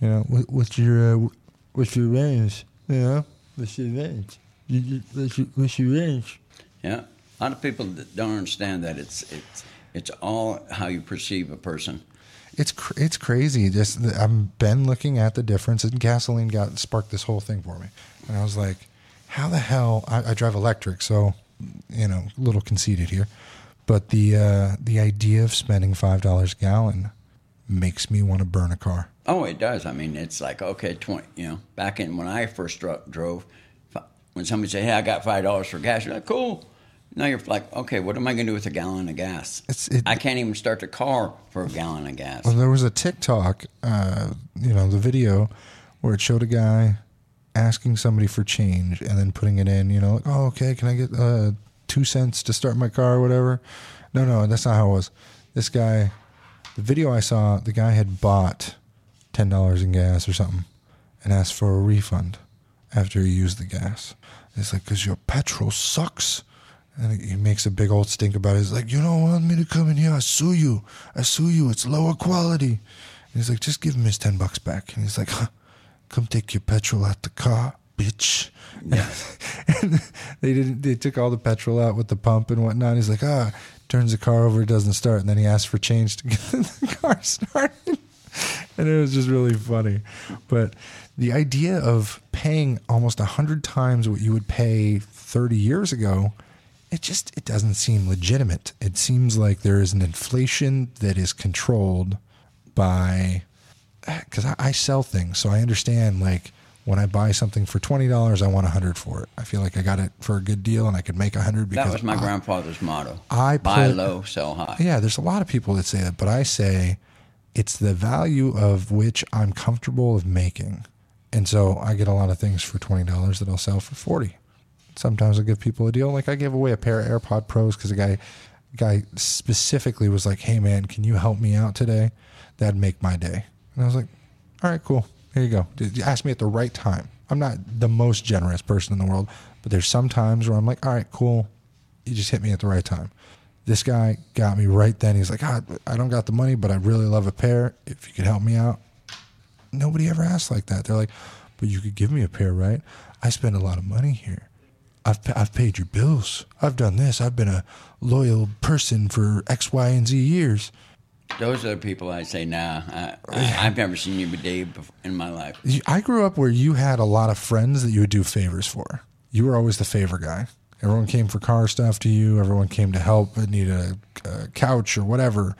You 0.00 0.08
know, 0.08 0.20
what, 0.28 0.50
what's 0.50 0.76
your 0.76 1.14
uh, 1.14 1.28
what's 1.74 1.94
your 1.94 2.08
range? 2.08 2.64
You 2.88 2.96
know, 2.96 3.24
what's 3.54 3.78
your 3.78 3.88
range? 4.02 4.38
You, 4.66 4.80
you, 4.80 5.00
what's, 5.14 5.38
your, 5.38 5.46
what's 5.54 5.78
your 5.78 5.92
range? 6.00 6.40
Yeah, 6.82 7.02
a 7.38 7.44
lot 7.44 7.52
of 7.52 7.62
people 7.62 7.86
don't 7.86 8.36
understand 8.36 8.82
that 8.82 8.98
it's 8.98 9.22
it's 9.32 9.64
it's 9.94 10.10
all 10.20 10.58
how 10.72 10.88
you 10.88 11.00
perceive 11.00 11.52
a 11.52 11.56
person. 11.56 12.02
It's 12.58 12.72
cr- 12.72 12.94
it's 12.96 13.16
crazy. 13.16 13.70
Just 13.70 14.04
I've 14.04 14.58
been 14.58 14.84
looking 14.84 15.16
at 15.18 15.36
the 15.36 15.44
difference, 15.44 15.84
and 15.84 15.98
gasoline 16.00 16.48
got 16.48 16.76
sparked 16.80 17.12
this 17.12 17.22
whole 17.22 17.40
thing 17.40 17.62
for 17.62 17.78
me, 17.78 17.86
and 18.26 18.36
I 18.36 18.42
was 18.42 18.56
like, 18.56 18.88
how 19.28 19.48
the 19.48 19.58
hell? 19.58 20.04
I, 20.08 20.32
I 20.32 20.34
drive 20.34 20.56
electric, 20.56 21.02
so 21.02 21.34
you 21.88 22.08
know, 22.08 22.24
a 22.36 22.40
little 22.40 22.60
conceited 22.60 23.10
here, 23.10 23.28
but 23.86 24.08
the 24.10 24.36
uh, 24.36 24.76
the 24.80 25.00
idea 25.00 25.42
of 25.44 25.54
spending 25.54 25.94
five 25.94 26.20
dollars 26.20 26.52
a 26.52 26.56
gallon 26.56 27.10
makes 27.68 28.10
me 28.10 28.22
want 28.22 28.40
to 28.40 28.44
burn 28.44 28.72
a 28.72 28.76
car. 28.76 29.08
Oh, 29.26 29.44
it 29.44 29.58
does. 29.58 29.86
I 29.86 29.92
mean, 29.92 30.16
it's 30.16 30.40
like 30.40 30.62
okay, 30.62 30.94
twenty. 30.94 31.26
You 31.36 31.48
know, 31.48 31.58
back 31.76 32.00
in 32.00 32.16
when 32.16 32.26
I 32.28 32.46
first 32.46 32.80
dro- 32.80 33.02
drove, 33.08 33.44
when 34.34 34.44
somebody 34.44 34.70
said, 34.70 34.84
"Hey, 34.84 34.92
I 34.92 35.02
got 35.02 35.24
five 35.24 35.44
dollars 35.44 35.68
for 35.68 35.78
gas," 35.78 36.04
you're 36.04 36.14
like, 36.14 36.26
"Cool." 36.26 36.64
Now 37.14 37.26
you're 37.26 37.40
like, 37.46 37.70
"Okay, 37.74 38.00
what 38.00 38.16
am 38.16 38.26
I 38.26 38.32
going 38.32 38.46
to 38.46 38.50
do 38.52 38.54
with 38.54 38.64
a 38.66 38.70
gallon 38.70 39.08
of 39.08 39.16
gas?" 39.16 39.60
It's- 39.68 39.88
it- 39.88 40.02
I 40.06 40.14
can't 40.16 40.38
even 40.38 40.54
start 40.54 40.80
the 40.80 40.86
car 40.88 41.34
for 41.50 41.64
a 41.64 41.68
gallon 41.68 42.06
of 42.06 42.16
gas. 42.16 42.44
Well, 42.44 42.54
there 42.54 42.70
was 42.70 42.82
a 42.82 42.88
TikTok, 42.90 43.66
uh, 43.82 44.30
you 44.58 44.72
know, 44.72 44.88
the 44.88 44.96
video 44.98 45.50
where 46.00 46.14
it 46.14 46.20
showed 46.22 46.42
a 46.42 46.46
guy 46.46 46.96
asking 47.54 47.98
somebody 47.98 48.26
for 48.26 48.42
change 48.42 49.02
and 49.02 49.18
then 49.18 49.30
putting 49.30 49.58
it 49.58 49.68
in, 49.68 49.90
you 49.90 50.00
know, 50.00 50.14
like, 50.14 50.22
oh, 50.26 50.46
okay, 50.46 50.74
can 50.74 50.88
I 50.88 50.94
get 50.94 51.12
uh, 51.12 51.50
two 51.92 52.04
cents 52.04 52.42
to 52.42 52.54
start 52.54 52.74
my 52.74 52.88
car 52.88 53.16
or 53.16 53.20
whatever? 53.20 53.60
No, 54.14 54.24
no, 54.24 54.46
that's 54.46 54.64
not 54.64 54.76
how 54.76 54.88
it 54.88 54.92
was. 54.94 55.10
This 55.52 55.68
guy, 55.68 56.10
the 56.74 56.80
video 56.80 57.12
I 57.12 57.20
saw, 57.20 57.58
the 57.58 57.72
guy 57.72 57.90
had 57.90 58.18
bought 58.18 58.76
$10 59.34 59.82
in 59.82 59.92
gas 59.92 60.26
or 60.26 60.32
something 60.32 60.64
and 61.22 61.34
asked 61.34 61.52
for 61.52 61.74
a 61.74 61.82
refund 61.82 62.38
after 62.94 63.20
he 63.20 63.28
used 63.28 63.58
the 63.58 63.66
gas. 63.66 64.14
It's 64.56 64.72
like, 64.72 64.84
because 64.84 65.04
your 65.04 65.16
petrol 65.16 65.70
sucks. 65.70 66.44
And 66.96 67.20
he 67.20 67.36
makes 67.36 67.66
a 67.66 67.70
big 67.70 67.90
old 67.90 68.08
stink 68.08 68.34
about 68.34 68.56
it. 68.56 68.60
He's 68.60 68.72
like, 68.72 68.90
you 68.90 69.02
don't 69.02 69.22
want 69.22 69.44
me 69.44 69.56
to 69.56 69.66
come 69.66 69.90
in 69.90 69.98
here. 69.98 70.12
I 70.12 70.20
sue 70.20 70.52
you. 70.52 70.84
I 71.14 71.22
sue 71.22 71.50
you. 71.50 71.68
It's 71.68 71.86
lower 71.86 72.14
quality. 72.14 72.80
And 73.32 73.34
he's 73.34 73.50
like, 73.50 73.60
just 73.60 73.82
give 73.82 73.94
him 73.94 74.04
his 74.04 74.16
10 74.16 74.38
bucks 74.38 74.58
back. 74.58 74.94
And 74.94 75.02
he's 75.02 75.18
like, 75.18 75.30
huh, 75.30 75.48
come 76.08 76.26
take 76.26 76.54
your 76.54 76.62
petrol 76.62 77.04
out 77.04 77.22
the 77.22 77.30
car, 77.30 77.76
bitch. 77.96 78.50
and 78.82 80.00
they 80.40 80.54
didn't, 80.54 80.82
they 80.82 80.94
took 80.94 81.18
all 81.18 81.30
the 81.30 81.38
petrol 81.38 81.80
out 81.80 81.96
with 81.96 82.08
the 82.08 82.16
pump 82.16 82.50
and 82.50 82.64
whatnot. 82.64 82.96
He's 82.96 83.08
like, 83.08 83.22
ah, 83.22 83.52
turns 83.88 84.12
the 84.12 84.18
car 84.18 84.46
over, 84.46 84.64
doesn't 84.64 84.94
start. 84.94 85.20
And 85.20 85.28
then 85.28 85.38
he 85.38 85.46
asks 85.46 85.66
for 85.66 85.78
change 85.78 86.16
to 86.18 86.24
get 86.28 86.38
the 86.40 86.96
car 87.00 87.22
started. 87.22 87.98
And 88.78 88.88
it 88.88 89.00
was 89.00 89.12
just 89.12 89.28
really 89.28 89.54
funny. 89.54 90.00
But 90.48 90.74
the 91.16 91.32
idea 91.32 91.78
of 91.78 92.22
paying 92.32 92.80
almost 92.88 93.20
a 93.20 93.24
hundred 93.24 93.62
times 93.62 94.08
what 94.08 94.20
you 94.20 94.32
would 94.32 94.48
pay 94.48 94.98
30 94.98 95.56
years 95.56 95.92
ago, 95.92 96.32
it 96.90 97.02
just 97.02 97.36
it 97.36 97.44
doesn't 97.44 97.74
seem 97.74 98.08
legitimate. 98.08 98.72
It 98.80 98.96
seems 98.96 99.36
like 99.36 99.60
there 99.60 99.80
is 99.80 99.92
an 99.92 100.02
inflation 100.02 100.90
that 101.00 101.18
is 101.18 101.32
controlled 101.32 102.16
by 102.74 103.42
because 104.06 104.44
I, 104.44 104.54
I 104.58 104.72
sell 104.72 105.02
things, 105.02 105.38
so 105.38 105.50
I 105.50 105.60
understand 105.60 106.20
like 106.20 106.52
when 106.84 106.98
I 106.98 107.06
buy 107.06 107.32
something 107.32 107.64
for 107.66 107.78
twenty 107.78 108.08
dollars, 108.08 108.42
I 108.42 108.48
want 108.48 108.66
a 108.66 108.70
hundred 108.70 108.98
for 108.98 109.22
it. 109.22 109.28
I 109.38 109.44
feel 109.44 109.60
like 109.60 109.76
I 109.76 109.82
got 109.82 109.98
it 109.98 110.10
for 110.20 110.36
a 110.36 110.40
good 110.40 110.62
deal, 110.62 110.86
and 110.88 110.96
I 110.96 111.00
could 111.00 111.16
make 111.16 111.36
a 111.36 111.42
hundred 111.42 111.70
because 111.70 111.86
that 111.86 111.92
was 111.92 112.02
my 112.02 112.14
I- 112.14 112.18
grandfather's 112.20 112.82
motto. 112.82 113.20
I 113.30 113.58
buy 113.58 113.88
put- 113.88 113.96
low, 113.96 114.22
sell 114.22 114.54
high. 114.54 114.76
yeah, 114.80 114.98
there's 115.00 115.18
a 115.18 115.22
lot 115.22 115.42
of 115.42 115.48
people 115.48 115.74
that 115.74 115.84
say 115.86 116.00
that, 116.00 116.16
but 116.16 116.28
I 116.28 116.42
say 116.42 116.98
it's 117.54 117.76
the 117.76 117.94
value 117.94 118.56
of 118.56 118.90
which 118.90 119.24
I'm 119.32 119.52
comfortable 119.52 120.16
of 120.16 120.24
making. 120.26 120.86
And 121.34 121.46
so 121.48 121.78
I 121.78 121.94
get 121.94 122.08
a 122.08 122.12
lot 122.12 122.30
of 122.30 122.38
things 122.38 122.62
for 122.62 122.78
twenty 122.78 123.04
dollars 123.04 123.38
that 123.38 123.48
I'll 123.48 123.56
sell 123.58 123.80
for 123.80 123.94
forty. 123.94 124.36
Sometimes 124.96 125.38
I 125.38 125.42
give 125.42 125.58
people 125.60 125.86
a 125.86 125.92
deal. 125.92 126.10
Like 126.12 126.28
I 126.28 126.34
gave 126.34 126.52
away 126.52 126.72
a 126.72 126.76
pair 126.76 127.00
of 127.00 127.06
AirPod 127.22 127.48
Pros 127.48 127.76
because 127.76 127.90
a 127.90 127.96
guy 127.96 128.18
guy 128.76 129.04
specifically 129.16 130.08
was 130.08 130.26
like, 130.26 130.40
Hey 130.40 130.58
man, 130.58 130.84
can 130.86 131.04
you 131.04 131.14
help 131.14 131.38
me 131.40 131.54
out 131.54 131.74
today? 131.74 132.10
That'd 132.58 132.76
make 132.78 133.02
my 133.02 133.16
day. 133.16 133.44
And 133.74 133.82
I 133.84 133.86
was 133.86 133.94
like, 133.94 134.06
All 134.62 134.70
right, 134.70 134.82
cool. 134.84 135.06
Here 135.34 135.42
you 135.42 135.48
go. 135.48 135.66
You 135.78 136.02
ask 136.02 136.24
me 136.24 136.30
at 136.30 136.38
the 136.38 136.46
right 136.46 136.72
time. 136.72 137.08
I'm 137.30 137.38
not 137.38 137.56
the 137.80 137.88
most 137.88 138.24
generous 138.24 138.60
person 138.60 138.92
in 138.92 138.98
the 138.98 139.10
world, 139.10 139.28
but 139.62 139.72
there's 139.72 139.86
some 139.86 140.08
times 140.08 140.48
where 140.48 140.58
I'm 140.58 140.66
like, 140.66 140.84
All 140.84 140.92
right, 140.92 141.10
cool. 141.10 141.48
You 142.04 142.14
just 142.14 142.30
hit 142.30 142.42
me 142.42 142.52
at 142.52 142.60
the 142.60 142.66
right 142.66 142.84
time. 142.84 143.10
This 143.64 143.82
guy 143.82 144.18
got 144.34 144.58
me 144.58 144.66
right 144.66 144.98
then. 144.98 145.14
He's 145.14 145.30
like, 145.30 145.42
ah, 145.44 145.60
I 145.86 145.96
don't 145.96 146.08
got 146.08 146.26
the 146.26 146.32
money, 146.32 146.56
but 146.56 146.72
I 146.72 146.76
really 146.76 147.06
love 147.06 147.28
a 147.28 147.32
pair. 147.32 147.74
If 147.86 148.08
you 148.08 148.14
could 148.14 148.24
help 148.24 148.42
me 148.42 148.56
out. 148.56 148.80
Nobody 149.70 150.08
ever 150.08 150.22
asks 150.22 150.50
like 150.50 150.66
that. 150.66 150.84
They're 150.84 150.96
like, 150.96 151.10
but 151.58 151.68
you 151.68 151.80
could 151.80 151.94
give 151.94 152.10
me 152.10 152.22
a 152.24 152.28
pair, 152.28 152.52
right? 152.52 152.80
I 153.22 153.30
spend 153.30 153.54
a 153.54 153.60
lot 153.60 153.78
of 153.78 153.84
money 153.84 154.12
here. 154.12 154.48
I've, 155.04 155.20
I've 155.34 155.54
paid 155.54 155.78
your 155.78 155.84
bills. 155.86 156.44
I've 156.60 156.76
done 156.76 156.96
this. 156.96 157.20
I've 157.20 157.36
been 157.36 157.48
a 157.48 157.64
loyal 158.00 158.48
person 158.60 159.08
for 159.08 159.44
X, 159.46 159.72
Y, 159.72 159.88
and 159.88 160.08
Z 160.08 160.16
years. 160.16 160.72
Those 161.38 161.64
are 161.64 161.70
the 161.70 161.76
people 161.76 162.10
I 162.10 162.22
say, 162.22 162.44
nah, 162.44 162.82
I, 162.88 163.16
I've 163.28 163.76
never 163.76 163.96
seen 163.96 164.18
you 164.18 164.26
bef- 164.26 164.90
in 165.04 165.14
my 165.16 165.30
life. 165.30 165.58
I 165.86 166.00
grew 166.00 166.24
up 166.24 166.36
where 166.38 166.48
you 166.48 166.74
had 166.74 166.98
a 166.98 167.04
lot 167.04 167.30
of 167.30 167.38
friends 167.38 167.82
that 167.82 167.90
you 167.90 168.00
would 168.00 168.10
do 168.10 168.22
favors 168.22 168.66
for. 168.66 169.02
You 169.30 169.46
were 169.46 169.56
always 169.56 169.78
the 169.78 169.84
favor 169.84 170.18
guy. 170.18 170.46
Everyone 170.82 171.06
came 171.06 171.28
for 171.28 171.38
car 171.38 171.68
stuff 171.68 171.98
to 172.00 172.08
you. 172.08 172.38
Everyone 172.38 172.68
came 172.68 172.92
to 172.92 172.98
help 172.98 173.36
and 173.36 173.50
need 173.50 173.68
a, 173.68 173.98
a 174.24 174.48
couch 174.48 174.98
or 174.98 175.04
whatever. 175.04 175.56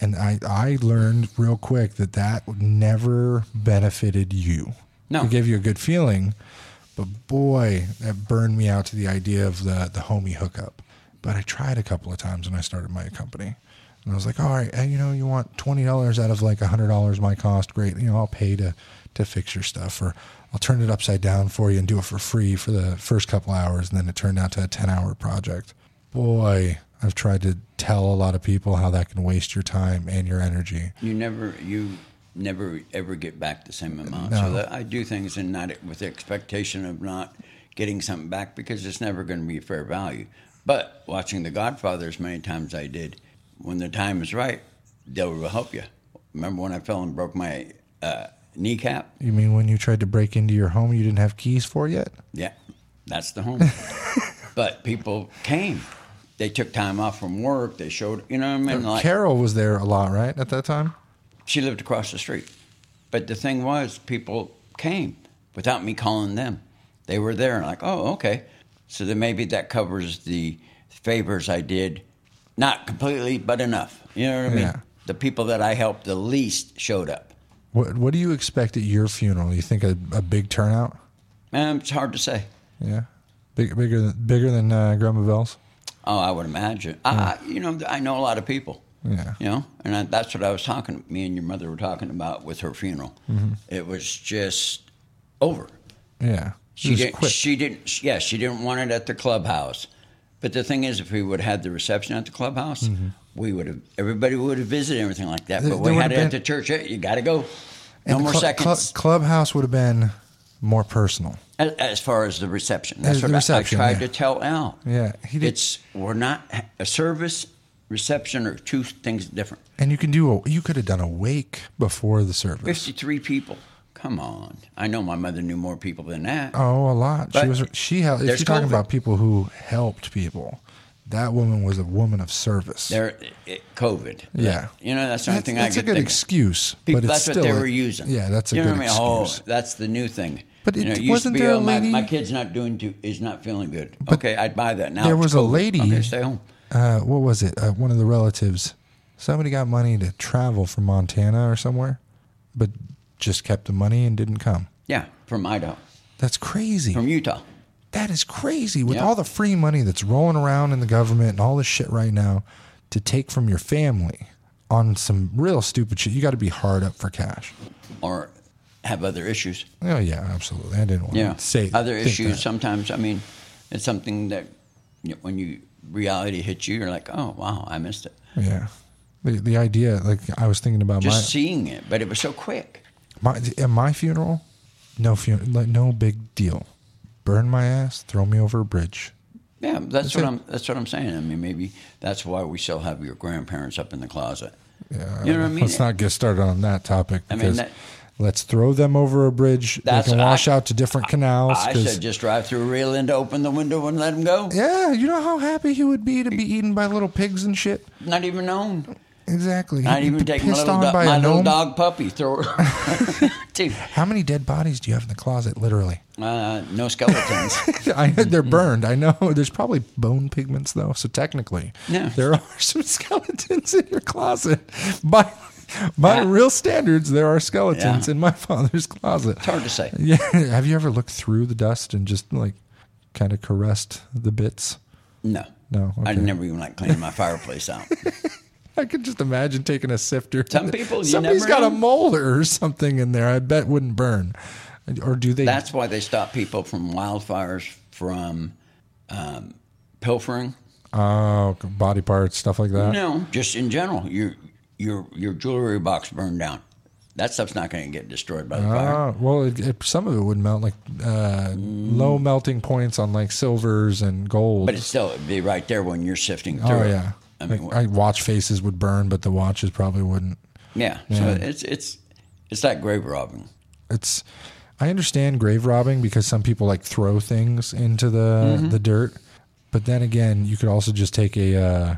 And 0.00 0.16
I, 0.16 0.38
I 0.46 0.78
learned 0.82 1.28
real 1.38 1.56
quick 1.56 1.94
that 1.94 2.12
that 2.14 2.46
never 2.48 3.44
benefited 3.54 4.32
you. 4.32 4.72
No. 5.08 5.24
It 5.24 5.30
gave 5.30 5.46
you 5.46 5.56
a 5.56 5.60
good 5.60 5.78
feeling, 5.78 6.34
but 6.96 7.26
boy, 7.28 7.86
that 8.00 8.26
burned 8.26 8.56
me 8.56 8.68
out 8.68 8.86
to 8.86 8.96
the 8.96 9.06
idea 9.06 9.46
of 9.46 9.62
the, 9.64 9.90
the 9.92 10.00
homie 10.00 10.34
hookup. 10.34 10.82
But 11.22 11.36
I 11.36 11.42
tried 11.42 11.78
a 11.78 11.82
couple 11.82 12.10
of 12.12 12.18
times 12.18 12.50
when 12.50 12.58
I 12.58 12.62
started 12.62 12.90
my 12.90 13.08
company. 13.10 13.54
And 14.04 14.12
I 14.12 14.16
was 14.16 14.26
like, 14.26 14.38
all 14.38 14.50
right, 14.50 14.70
you 14.86 14.98
know, 14.98 15.12
you 15.12 15.26
want 15.26 15.56
twenty 15.56 15.84
dollars 15.84 16.18
out 16.18 16.30
of 16.30 16.42
like 16.42 16.60
a 16.60 16.66
hundred 16.66 16.88
dollars 16.88 17.20
my 17.20 17.34
cost, 17.34 17.74
great. 17.74 17.96
You 17.96 18.08
know, 18.08 18.16
I'll 18.16 18.26
pay 18.26 18.56
to 18.56 18.74
to 19.14 19.24
fix 19.24 19.54
your 19.54 19.64
stuff, 19.64 20.02
or 20.02 20.14
I'll 20.52 20.58
turn 20.58 20.82
it 20.82 20.90
upside 20.90 21.20
down 21.20 21.48
for 21.48 21.70
you 21.70 21.78
and 21.78 21.88
do 21.88 21.98
it 21.98 22.04
for 22.04 22.18
free 22.18 22.56
for 22.56 22.70
the 22.70 22.96
first 22.96 23.28
couple 23.28 23.52
hours, 23.52 23.90
and 23.90 23.98
then 23.98 24.08
it 24.08 24.16
turned 24.16 24.38
out 24.38 24.52
to 24.52 24.64
a 24.64 24.68
ten 24.68 24.90
hour 24.90 25.14
project. 25.14 25.72
Boy, 26.12 26.78
I've 27.02 27.14
tried 27.14 27.42
to 27.42 27.56
tell 27.76 28.04
a 28.04 28.14
lot 28.14 28.34
of 28.34 28.42
people 28.42 28.76
how 28.76 28.90
that 28.90 29.10
can 29.10 29.22
waste 29.22 29.54
your 29.54 29.62
time 29.62 30.08
and 30.08 30.28
your 30.28 30.40
energy. 30.40 30.92
You 31.00 31.14
never, 31.14 31.54
you 31.64 31.90
never 32.34 32.80
ever 32.92 33.14
get 33.14 33.38
back 33.40 33.64
the 33.64 33.72
same 33.72 33.98
amount. 33.98 34.30
No. 34.30 34.36
So 34.36 34.52
that 34.52 34.72
I 34.72 34.82
do 34.82 35.04
things 35.04 35.36
and 35.36 35.50
not 35.50 35.70
with 35.82 36.00
the 36.00 36.06
expectation 36.06 36.84
of 36.84 37.00
not 37.00 37.34
getting 37.74 38.00
something 38.00 38.28
back 38.28 38.54
because 38.54 38.86
it's 38.86 39.00
never 39.00 39.24
going 39.24 39.40
to 39.40 39.46
be 39.46 39.60
fair 39.60 39.84
value. 39.84 40.26
But 40.66 41.02
watching 41.06 41.42
The 41.42 41.50
Godfather 41.50 42.08
as 42.08 42.18
many 42.18 42.40
times 42.40 42.74
I 42.74 42.86
did, 42.86 43.20
when 43.58 43.78
the 43.78 43.88
time 43.88 44.22
is 44.22 44.34
right, 44.34 44.60
they 45.06 45.24
will 45.24 45.48
help 45.48 45.74
you. 45.74 45.82
Remember 46.32 46.62
when 46.62 46.72
I 46.72 46.80
fell 46.80 47.02
and 47.02 47.14
broke 47.14 47.34
my 47.34 47.72
uh, 48.02 48.26
kneecap? 48.56 49.14
You 49.20 49.32
mean 49.32 49.54
when 49.54 49.68
you 49.68 49.78
tried 49.78 50.00
to 50.00 50.06
break 50.06 50.36
into 50.36 50.54
your 50.54 50.68
home, 50.68 50.92
you 50.92 51.02
didn't 51.02 51.18
have 51.18 51.36
keys 51.36 51.64
for 51.64 51.88
yet? 51.88 52.08
Yeah, 52.32 52.52
that's 53.06 53.32
the 53.32 53.42
home. 53.42 53.60
but 54.54 54.84
people 54.84 55.30
came. 55.42 55.80
They 56.36 56.48
took 56.48 56.72
time 56.72 56.98
off 56.98 57.20
from 57.20 57.42
work. 57.42 57.76
They 57.76 57.88
showed, 57.88 58.24
you 58.28 58.38
know 58.38 58.58
what 58.58 58.70
I 58.70 58.74
mean? 58.74 58.82
Like, 58.82 59.02
Carol 59.02 59.36
was 59.36 59.54
there 59.54 59.76
a 59.76 59.84
lot, 59.84 60.10
right, 60.10 60.36
at 60.36 60.48
that 60.48 60.64
time? 60.64 60.94
She 61.44 61.60
lived 61.60 61.80
across 61.80 62.10
the 62.10 62.18
street. 62.18 62.50
But 63.10 63.28
the 63.28 63.36
thing 63.36 63.62
was, 63.62 63.98
people 63.98 64.56
came 64.76 65.16
without 65.54 65.84
me 65.84 65.94
calling 65.94 66.34
them. 66.34 66.60
They 67.06 67.20
were 67.20 67.34
there, 67.34 67.62
like, 67.62 67.82
oh, 67.82 68.14
okay. 68.14 68.44
So 68.88 69.04
then 69.04 69.18
maybe 69.18 69.44
that 69.46 69.68
covers 69.68 70.20
the 70.20 70.58
favors 70.88 71.48
I 71.48 71.60
did. 71.60 72.02
Not 72.56 72.86
completely, 72.86 73.38
but 73.38 73.60
enough. 73.60 74.00
You 74.14 74.26
know 74.30 74.42
what 74.44 74.52
I 74.52 74.54
mean? 74.54 74.58
Yeah. 74.64 74.76
The 75.06 75.14
people 75.14 75.46
that 75.46 75.60
I 75.60 75.74
helped 75.74 76.04
the 76.04 76.14
least 76.14 76.78
showed 76.80 77.10
up. 77.10 77.32
What 77.72 77.96
What 77.98 78.12
do 78.12 78.18
you 78.18 78.32
expect 78.32 78.76
at 78.76 78.82
your 78.84 79.08
funeral? 79.08 79.52
You 79.52 79.62
think 79.62 79.82
a, 79.82 79.96
a 80.12 80.22
big 80.22 80.48
turnout? 80.48 80.96
Um, 81.52 81.78
it's 81.80 81.90
hard 81.90 82.12
to 82.12 82.18
say. 82.18 82.44
Yeah, 82.80 83.02
big, 83.54 83.76
bigger 83.76 84.00
than 84.00 84.12
bigger 84.26 84.50
than 84.50 84.70
uh, 84.72 84.94
Grandma 84.96 85.22
Bell's. 85.22 85.56
Oh, 86.06 86.18
I 86.18 86.30
would 86.30 86.46
imagine. 86.46 87.00
I, 87.04 87.38
you 87.46 87.60
know, 87.60 87.78
I 87.88 87.98
know 87.98 88.18
a 88.18 88.20
lot 88.20 88.36
of 88.38 88.44
people. 88.44 88.82
Yeah. 89.04 89.34
You 89.38 89.46
know, 89.46 89.64
and 89.84 89.96
I, 89.96 90.02
that's 90.04 90.34
what 90.34 90.42
I 90.44 90.50
was 90.50 90.62
talking. 90.62 91.04
Me 91.08 91.26
and 91.26 91.34
your 91.34 91.44
mother 91.44 91.70
were 91.70 91.76
talking 91.76 92.10
about 92.10 92.44
with 92.44 92.60
her 92.60 92.72
funeral. 92.74 93.14
Mm-hmm. 93.30 93.52
It 93.68 93.86
was 93.86 94.04
just 94.14 94.82
over. 95.40 95.68
Yeah, 96.20 96.52
She 96.74 96.94
didn't. 96.94 97.14
quick. 97.16 97.30
She 97.32 97.56
didn't. 97.56 98.02
Yeah, 98.02 98.18
she 98.18 98.38
didn't 98.38 98.62
want 98.62 98.80
it 98.80 98.90
at 98.90 99.06
the 99.06 99.14
clubhouse. 99.14 99.86
But 100.44 100.52
the 100.52 100.62
thing 100.62 100.84
is, 100.84 101.00
if 101.00 101.10
we 101.10 101.22
would 101.22 101.40
have 101.40 101.50
had 101.52 101.62
the 101.62 101.70
reception 101.70 102.14
at 102.16 102.26
the 102.26 102.30
clubhouse, 102.30 102.86
we 103.34 103.54
would 103.54 103.66
have. 103.66 103.80
Everybody 103.96 104.36
would 104.36 104.58
have 104.58 104.66
visited 104.66 105.00
everything 105.00 105.26
like 105.26 105.46
that. 105.46 105.62
Mm-hmm. 105.62 105.70
There- 105.70 105.78
But 105.78 105.84
we 105.90 105.94
had 105.96 106.12
it 106.12 106.18
have 106.18 106.26
at 106.26 106.32
the 106.32 106.40
church. 106.40 106.68
You 106.68 106.98
got 106.98 107.14
to 107.14 107.22
go. 107.22 107.46
No 108.06 108.18
more 108.18 108.32
cl- 108.32 108.40
seconds. 108.42 108.88
cl- 108.90 108.92
clubhouse 108.92 109.54
would 109.54 109.62
have 109.62 109.70
been 109.70 110.10
more 110.60 110.84
personal. 110.84 111.38
as, 111.58 111.72
as 111.78 111.98
far 112.00 112.26
as 112.26 112.40
the 112.40 112.48
reception, 112.48 113.00
that's 113.00 113.16
As 113.16 113.22
what 113.22 113.30
I- 113.32 113.36
reception, 113.36 113.80
I, 113.80 113.84
tried 113.94 114.02
yeah. 114.02 114.06
to 114.06 114.12
tell 114.12 114.44
Al. 114.44 114.78
Yeah, 114.84 115.12
he 115.26 115.38
did- 115.38 115.46
It's 115.48 115.78
we're 115.94 116.12
not 116.12 116.42
a 116.78 116.84
service, 116.84 117.46
reception 117.88 118.46
are 118.46 118.56
two 118.56 118.82
things 118.84 119.24
different. 119.24 119.62
And 119.78 119.90
you 119.90 119.96
can 119.96 120.10
do 120.10 120.30
a. 120.30 120.42
You 120.46 120.60
could 120.60 120.76
have 120.76 120.84
done 120.84 121.00
a 121.00 121.08
wake 121.08 121.62
before 121.78 122.22
the 122.22 122.34
service. 122.34 122.66
Fifty-three 122.66 123.20
people. 123.20 123.56
Come 124.04 124.20
on. 124.20 124.58
I 124.76 124.86
know 124.86 125.02
my 125.02 125.14
mother 125.16 125.40
knew 125.40 125.56
more 125.56 125.78
people 125.78 126.04
than 126.04 126.24
that. 126.24 126.50
Oh, 126.54 126.90
a 126.90 126.92
lot. 126.92 127.34
she 127.34 127.46
was. 127.46 127.64
She 127.72 128.00
helped. 128.02 128.22
If 128.22 128.28
you're 128.28 128.36
talking 128.36 128.66
COVID. 128.68 128.70
about 128.70 128.90
people 128.90 129.16
who 129.16 129.44
helped 129.64 130.12
people, 130.12 130.60
that 131.06 131.32
woman 131.32 131.62
was 131.62 131.78
a 131.78 131.84
woman 131.84 132.20
of 132.20 132.30
service. 132.30 132.88
There, 132.88 133.16
it, 133.46 133.62
COVID. 133.76 134.24
Yeah. 134.34 134.68
You 134.82 134.94
know, 134.94 135.08
that's 135.08 135.24
the 135.24 135.30
only 135.30 135.38
that's 135.38 135.46
thing 135.46 135.54
that's 135.54 135.76
I 135.78 135.80
a 135.80 135.82
could 135.82 135.86
good 135.86 135.94
think. 135.94 136.04
excuse. 136.06 136.74
People, 136.84 137.00
but 137.00 137.04
it's 137.10 137.12
that's 137.14 137.28
what 137.28 137.32
still 137.42 137.44
they 137.44 137.58
a- 137.58 137.60
were 137.60 137.66
using. 137.66 138.08
Yeah, 138.08 138.28
that's 138.28 138.52
a 138.52 138.56
you 138.56 138.62
good 138.62 138.66
know 138.66 138.72
what 138.72 138.76
I 138.76 138.80
mean? 138.80 139.20
excuse. 139.22 139.40
Oh, 139.40 139.42
that's 139.46 139.72
the 139.74 139.88
new 139.88 140.06
thing. 140.06 140.42
But 140.64 140.76
you 140.76 140.82
it- 140.82 140.84
know, 140.88 140.94
used 140.96 141.08
wasn't 141.08 141.34
be, 141.36 141.40
there 141.40 141.52
a 141.52 141.54
oh, 141.54 141.60
my, 141.60 141.78
lady- 141.78 141.90
my 141.90 142.02
kid's 142.02 142.30
not 142.30 142.52
doing 142.52 142.76
too, 142.76 142.92
is 143.02 143.22
not 143.22 143.42
feeling 143.42 143.70
good. 143.70 143.96
But 144.02 144.16
okay, 144.18 144.36
I'd 144.36 144.54
buy 144.54 144.74
that. 144.74 144.92
Now 144.92 145.04
there 145.04 145.16
was 145.16 145.32
a 145.32 145.40
lady- 145.40 145.80
Okay, 145.80 146.02
stay 146.02 146.20
home. 146.20 146.40
uh, 146.72 147.00
what 147.00 147.20
was 147.22 147.42
it? 147.42 147.54
Uh, 147.56 147.70
one 147.72 147.90
of 147.90 147.96
the 147.96 148.04
relatives. 148.04 148.74
Somebody 149.16 149.48
got 149.48 149.66
money 149.66 149.96
to 149.96 150.12
travel 150.18 150.66
from 150.66 150.84
Montana 150.84 151.48
or 151.48 151.56
somewhere, 151.56 152.00
but 152.54 152.68
just 153.24 153.44
kept 153.44 153.64
the 153.66 153.72
money 153.72 154.04
and 154.06 154.16
didn't 154.16 154.38
come. 154.38 154.68
Yeah, 154.86 155.06
from 155.26 155.46
Idaho, 155.46 155.76
That's 156.18 156.36
crazy. 156.36 156.92
from 156.92 157.08
Utah. 157.08 157.40
that 157.92 158.10
is 158.10 158.24
crazy. 158.24 158.82
With 158.84 158.96
Yeah. 158.96 159.04
all 159.04 159.14
the 159.14 159.24
free 159.24 159.54
money 159.54 159.82
that's 159.82 160.02
rolling 160.04 160.36
around 160.36 160.72
in 160.72 160.80
the 160.80 160.86
government 160.86 161.30
and 161.30 161.40
all 161.40 161.56
this 161.56 161.66
shit 161.66 161.88
right 161.90 162.12
now, 162.12 162.42
to 162.90 163.00
take 163.00 163.30
from 163.30 163.48
your 163.48 163.58
family 163.58 164.26
on 164.70 164.96
some 164.96 165.30
real 165.36 165.62
stupid 165.62 165.98
shit, 165.98 166.12
you 166.12 166.20
got 166.22 166.32
to 166.32 166.36
be 166.36 166.48
hard 166.48 166.82
up 166.82 166.96
for 166.96 167.08
cash. 167.10 167.52
or 168.00 168.30
have 168.84 169.02
other 169.04 169.26
issues. 169.26 169.64
Oh 169.80 169.98
yeah, 169.98 170.28
absolutely. 170.34 170.76
I 170.76 170.84
didn't 170.84 171.04
want 171.04 171.14
Yeah, 171.16 171.32
to 171.34 171.40
say 171.40 171.70
other 171.72 171.94
think 171.96 172.06
issues. 172.08 172.30
that. 172.32 172.38
Sometimes, 172.38 172.90
I 172.90 172.96
mean, 172.96 173.22
it's 173.70 173.82
something 173.84 174.28
that 174.28 174.46
you 175.02 175.12
know, 175.12 175.18
when 175.22 175.38
you 175.38 175.60
reality 175.90 176.42
hits 176.42 176.68
you, 176.68 176.78
you're 176.78 176.90
like, 176.90 177.08
oh 177.12 177.34
wow, 177.38 177.64
I 177.66 177.78
missed 177.78 178.04
it. 178.06 178.12
Yeah, 178.36 178.66
the 179.22 179.32
the 179.40 179.56
idea, 179.56 180.00
like 180.04 180.20
I 180.36 180.46
was 180.48 180.60
thinking 180.60 180.82
about 180.82 181.00
Just 181.02 181.30
seeing 181.30 181.66
it, 181.68 181.84
but 181.88 182.02
it 182.02 182.08
was 182.08 182.18
so 182.20 182.32
quick. 182.32 182.82
My 183.24 183.40
at 183.58 183.70
my 183.70 183.92
funeral, 183.92 184.42
no 184.98 185.16
funeral, 185.16 185.48
like 185.50 185.66
no 185.66 185.92
big 185.92 186.34
deal. 186.34 186.66
Burn 187.24 187.48
my 187.48 187.64
ass, 187.64 188.02
throw 188.02 188.26
me 188.26 188.38
over 188.38 188.60
a 188.60 188.64
bridge. 188.64 189.12
Yeah, 189.60 189.78
that's, 189.80 190.14
what 190.14 190.24
it. 190.24 190.26
I'm. 190.26 190.40
That's 190.46 190.68
what 190.68 190.76
I'm 190.76 190.86
saying. 190.86 191.16
I 191.16 191.20
mean, 191.20 191.40
maybe 191.40 191.72
that's 192.00 192.26
why 192.26 192.42
we 192.42 192.58
still 192.58 192.80
have 192.80 193.02
your 193.02 193.14
grandparents 193.14 193.78
up 193.78 193.94
in 193.94 194.00
the 194.00 194.06
closet. 194.08 194.52
Yeah, 194.90 195.24
You 195.24 195.32
know 195.32 195.38
what 195.40 195.46
I 195.46 195.48
mean? 195.48 195.60
Let's 195.64 195.78
not 195.78 195.96
get 195.96 196.10
started 196.10 196.42
on 196.42 196.60
that 196.60 196.84
topic 196.84 197.22
I 197.30 197.36
mean, 197.36 197.54
that- 197.54 197.70
let's 198.18 198.42
throw 198.42 198.74
them 198.74 198.94
over 198.94 199.26
a 199.26 199.32
bridge. 199.32 199.76
They 199.76 199.82
That's- 199.84 200.08
can 200.08 200.18
wash 200.18 200.46
I- 200.46 200.52
out 200.56 200.66
to 200.66 200.74
different 200.74 201.08
canals. 201.08 201.56
I 201.58 201.72
said 201.72 202.02
just 202.02 202.20
drive 202.20 202.46
through 202.46 202.70
end, 202.74 203.10
open 203.10 203.42
the 203.42 203.50
window, 203.50 203.86
and 203.88 203.98
let 203.98 204.14
them 204.14 204.24
go. 204.24 204.50
yeah, 204.52 204.92
you 204.92 205.06
know 205.06 205.22
how 205.22 205.38
happy 205.38 205.72
he 205.72 205.82
would 205.82 206.04
be 206.04 206.22
to 206.22 206.30
be 206.30 206.44
eaten 206.44 206.74
by 206.74 206.86
little 206.86 207.08
pigs 207.08 207.44
and 207.44 207.56
shit. 207.56 207.86
Not 208.00 208.24
even 208.24 208.44
known. 208.44 208.96
Exactly. 209.26 209.82
Not 209.82 210.00
He'd 210.00 210.06
even 210.08 210.18
be 210.18 210.24
take 210.24 210.44
my 210.44 210.52
little, 210.52 210.80
do- 210.80 210.92
my 210.92 211.18
little 211.18 211.42
dog 211.42 211.76
puppy. 211.76 212.08
Throw. 212.10 212.42
Dude, 213.54 213.72
How 213.72 214.04
many 214.04 214.22
dead 214.22 214.44
bodies 214.44 214.80
do 214.80 214.90
you 214.90 214.94
have 214.94 215.04
in 215.04 215.08
the 215.08 215.14
closet? 215.14 215.56
Literally. 215.56 216.00
uh, 216.20 216.62
no 216.72 216.88
skeletons. 216.88 217.88
I, 217.96 218.08
they're 218.10 218.42
burned. 218.42 218.84
I 218.84 218.94
know. 218.94 219.16
There's 219.20 219.50
probably 219.50 219.80
bone 219.96 220.28
pigments 220.28 220.72
though, 220.72 220.92
so 220.92 221.08
technically, 221.08 221.72
Yeah. 221.88 222.10
there 222.10 222.34
are 222.34 222.42
some 222.58 222.82
skeletons 222.82 223.72
in 223.74 223.86
your 223.88 224.00
closet. 224.00 224.60
By 225.02 225.32
by 225.98 226.16
Yeah. 226.16 226.24
real 226.30 226.50
standards, 226.50 227.10
there 227.10 227.26
are 227.26 227.40
skeletons 227.40 228.06
Yeah. 228.06 228.12
in 228.12 228.20
my 228.20 228.30
father's 228.30 228.86
closet. 228.86 229.38
It's 229.38 229.46
hard 229.46 229.62
to 229.62 229.70
say. 229.70 229.90
Yeah. 229.98 230.16
Have 230.32 230.66
you 230.66 230.74
ever 230.74 230.90
looked 230.90 231.10
through 231.10 231.46
the 231.46 231.54
dust 231.54 231.94
and 231.94 232.06
just 232.06 232.32
like 232.32 232.54
kind 233.14 233.32
of 233.32 233.40
caressed 233.40 234.02
the 234.14 234.30
bits? 234.32 234.78
No. 235.22 235.44
No, 235.70 235.92
I 236.04 236.12
never 236.14 236.44
even 236.44 236.60
like 236.60 236.76
cleaning 236.76 237.00
my 237.00 237.10
fireplace 237.10 237.68
out. 237.68 237.86
I 238.76 238.84
could 238.86 239.04
just 239.04 239.20
imagine 239.20 239.62
taking 239.62 239.90
a 239.90 239.98
sifter. 239.98 240.44
Some 240.48 240.70
people, 240.70 240.98
you 240.98 241.04
somebody's 241.04 241.46
got 241.46 241.62
a 241.62 241.70
know. 241.70 241.76
molder 241.76 242.38
or 242.38 242.44
something 242.44 242.98
in 242.98 243.12
there. 243.12 243.28
I 243.28 243.38
bet 243.38 243.66
wouldn't 243.66 243.96
burn, 243.96 244.34
or 245.02 245.16
do 245.16 245.32
they? 245.32 245.44
That's 245.44 245.72
why 245.72 245.86
they 245.86 246.00
stop 246.00 246.32
people 246.32 246.64
from 246.64 246.92
wildfires, 246.92 247.72
from 247.90 248.52
um, 249.10 249.54
pilfering. 250.00 250.54
oh, 250.92 251.56
body 251.62 252.02
parts, 252.02 252.36
stuff 252.36 252.58
like 252.58 252.72
that. 252.72 252.92
No, 252.92 253.26
just 253.30 253.54
in 253.54 253.70
general, 253.70 254.08
your 254.10 254.34
your 254.78 255.06
your 255.14 255.32
jewelry 255.32 255.78
box 255.78 256.10
burned 256.10 256.38
down. 256.38 256.60
That 257.16 257.32
stuff's 257.32 257.54
not 257.54 257.70
going 257.70 257.84
to 257.84 257.96
get 257.96 258.08
destroyed 258.08 258.48
by 258.48 258.58
the 258.58 258.66
fire. 258.66 258.92
Ah, 258.92 259.14
well, 259.20 259.44
it, 259.44 259.60
it, 259.60 259.82
some 259.84 260.08
of 260.08 260.16
it 260.16 260.20
would 260.20 260.36
melt, 260.36 260.62
like 260.62 260.74
uh, 261.04 261.52
low 261.54 262.18
melting 262.18 262.60
points 262.60 262.98
on 262.98 263.12
like 263.12 263.30
silvers 263.30 264.02
and 264.02 264.28
gold. 264.28 264.66
But 264.66 264.74
it 264.74 264.80
still 264.80 265.10
it'd 265.10 265.28
be 265.28 265.40
right 265.40 265.66
there 265.68 265.84
when 265.84 266.02
you're 266.02 266.16
sifting 266.16 266.58
through. 266.58 266.70
oh 266.70 266.82
it. 266.82 267.04
Yeah, 267.40 267.46
I 267.46 267.46
mean, 267.46 267.64
like, 267.64 267.74
I, 267.74 267.86
watch 267.86 268.22
faces 268.22 268.62
would 268.62 268.78
burn, 268.78 269.08
but 269.08 269.22
the 269.22 269.30
watches 269.30 269.70
probably 269.70 270.02
wouldn't. 270.02 270.38
yeah. 270.74 270.98
So 271.10 271.36
it's 271.40 271.62
it's 271.62 271.98
it's 272.50 272.64
like 272.64 272.80
grave 272.80 273.04
robbing. 273.04 273.48
It's 273.90 274.24
I 274.80 274.90
understand 274.90 275.40
grave 275.40 275.66
robbing 275.66 276.02
because 276.02 276.26
some 276.26 276.42
people 276.42 276.66
like 276.66 276.82
throw 276.82 277.20
things 277.20 277.72
into 277.72 278.10
the 278.10 278.56
Mm-hmm. 278.58 278.68
the 278.70 278.78
dirt, 278.78 279.14
but 279.70 279.84
then 279.84 280.02
again, 280.02 280.44
you 280.46 280.56
could 280.56 280.68
also 280.68 280.92
just 280.92 281.14
take 281.14 281.36
a 281.36 281.56
uh, 281.56 281.96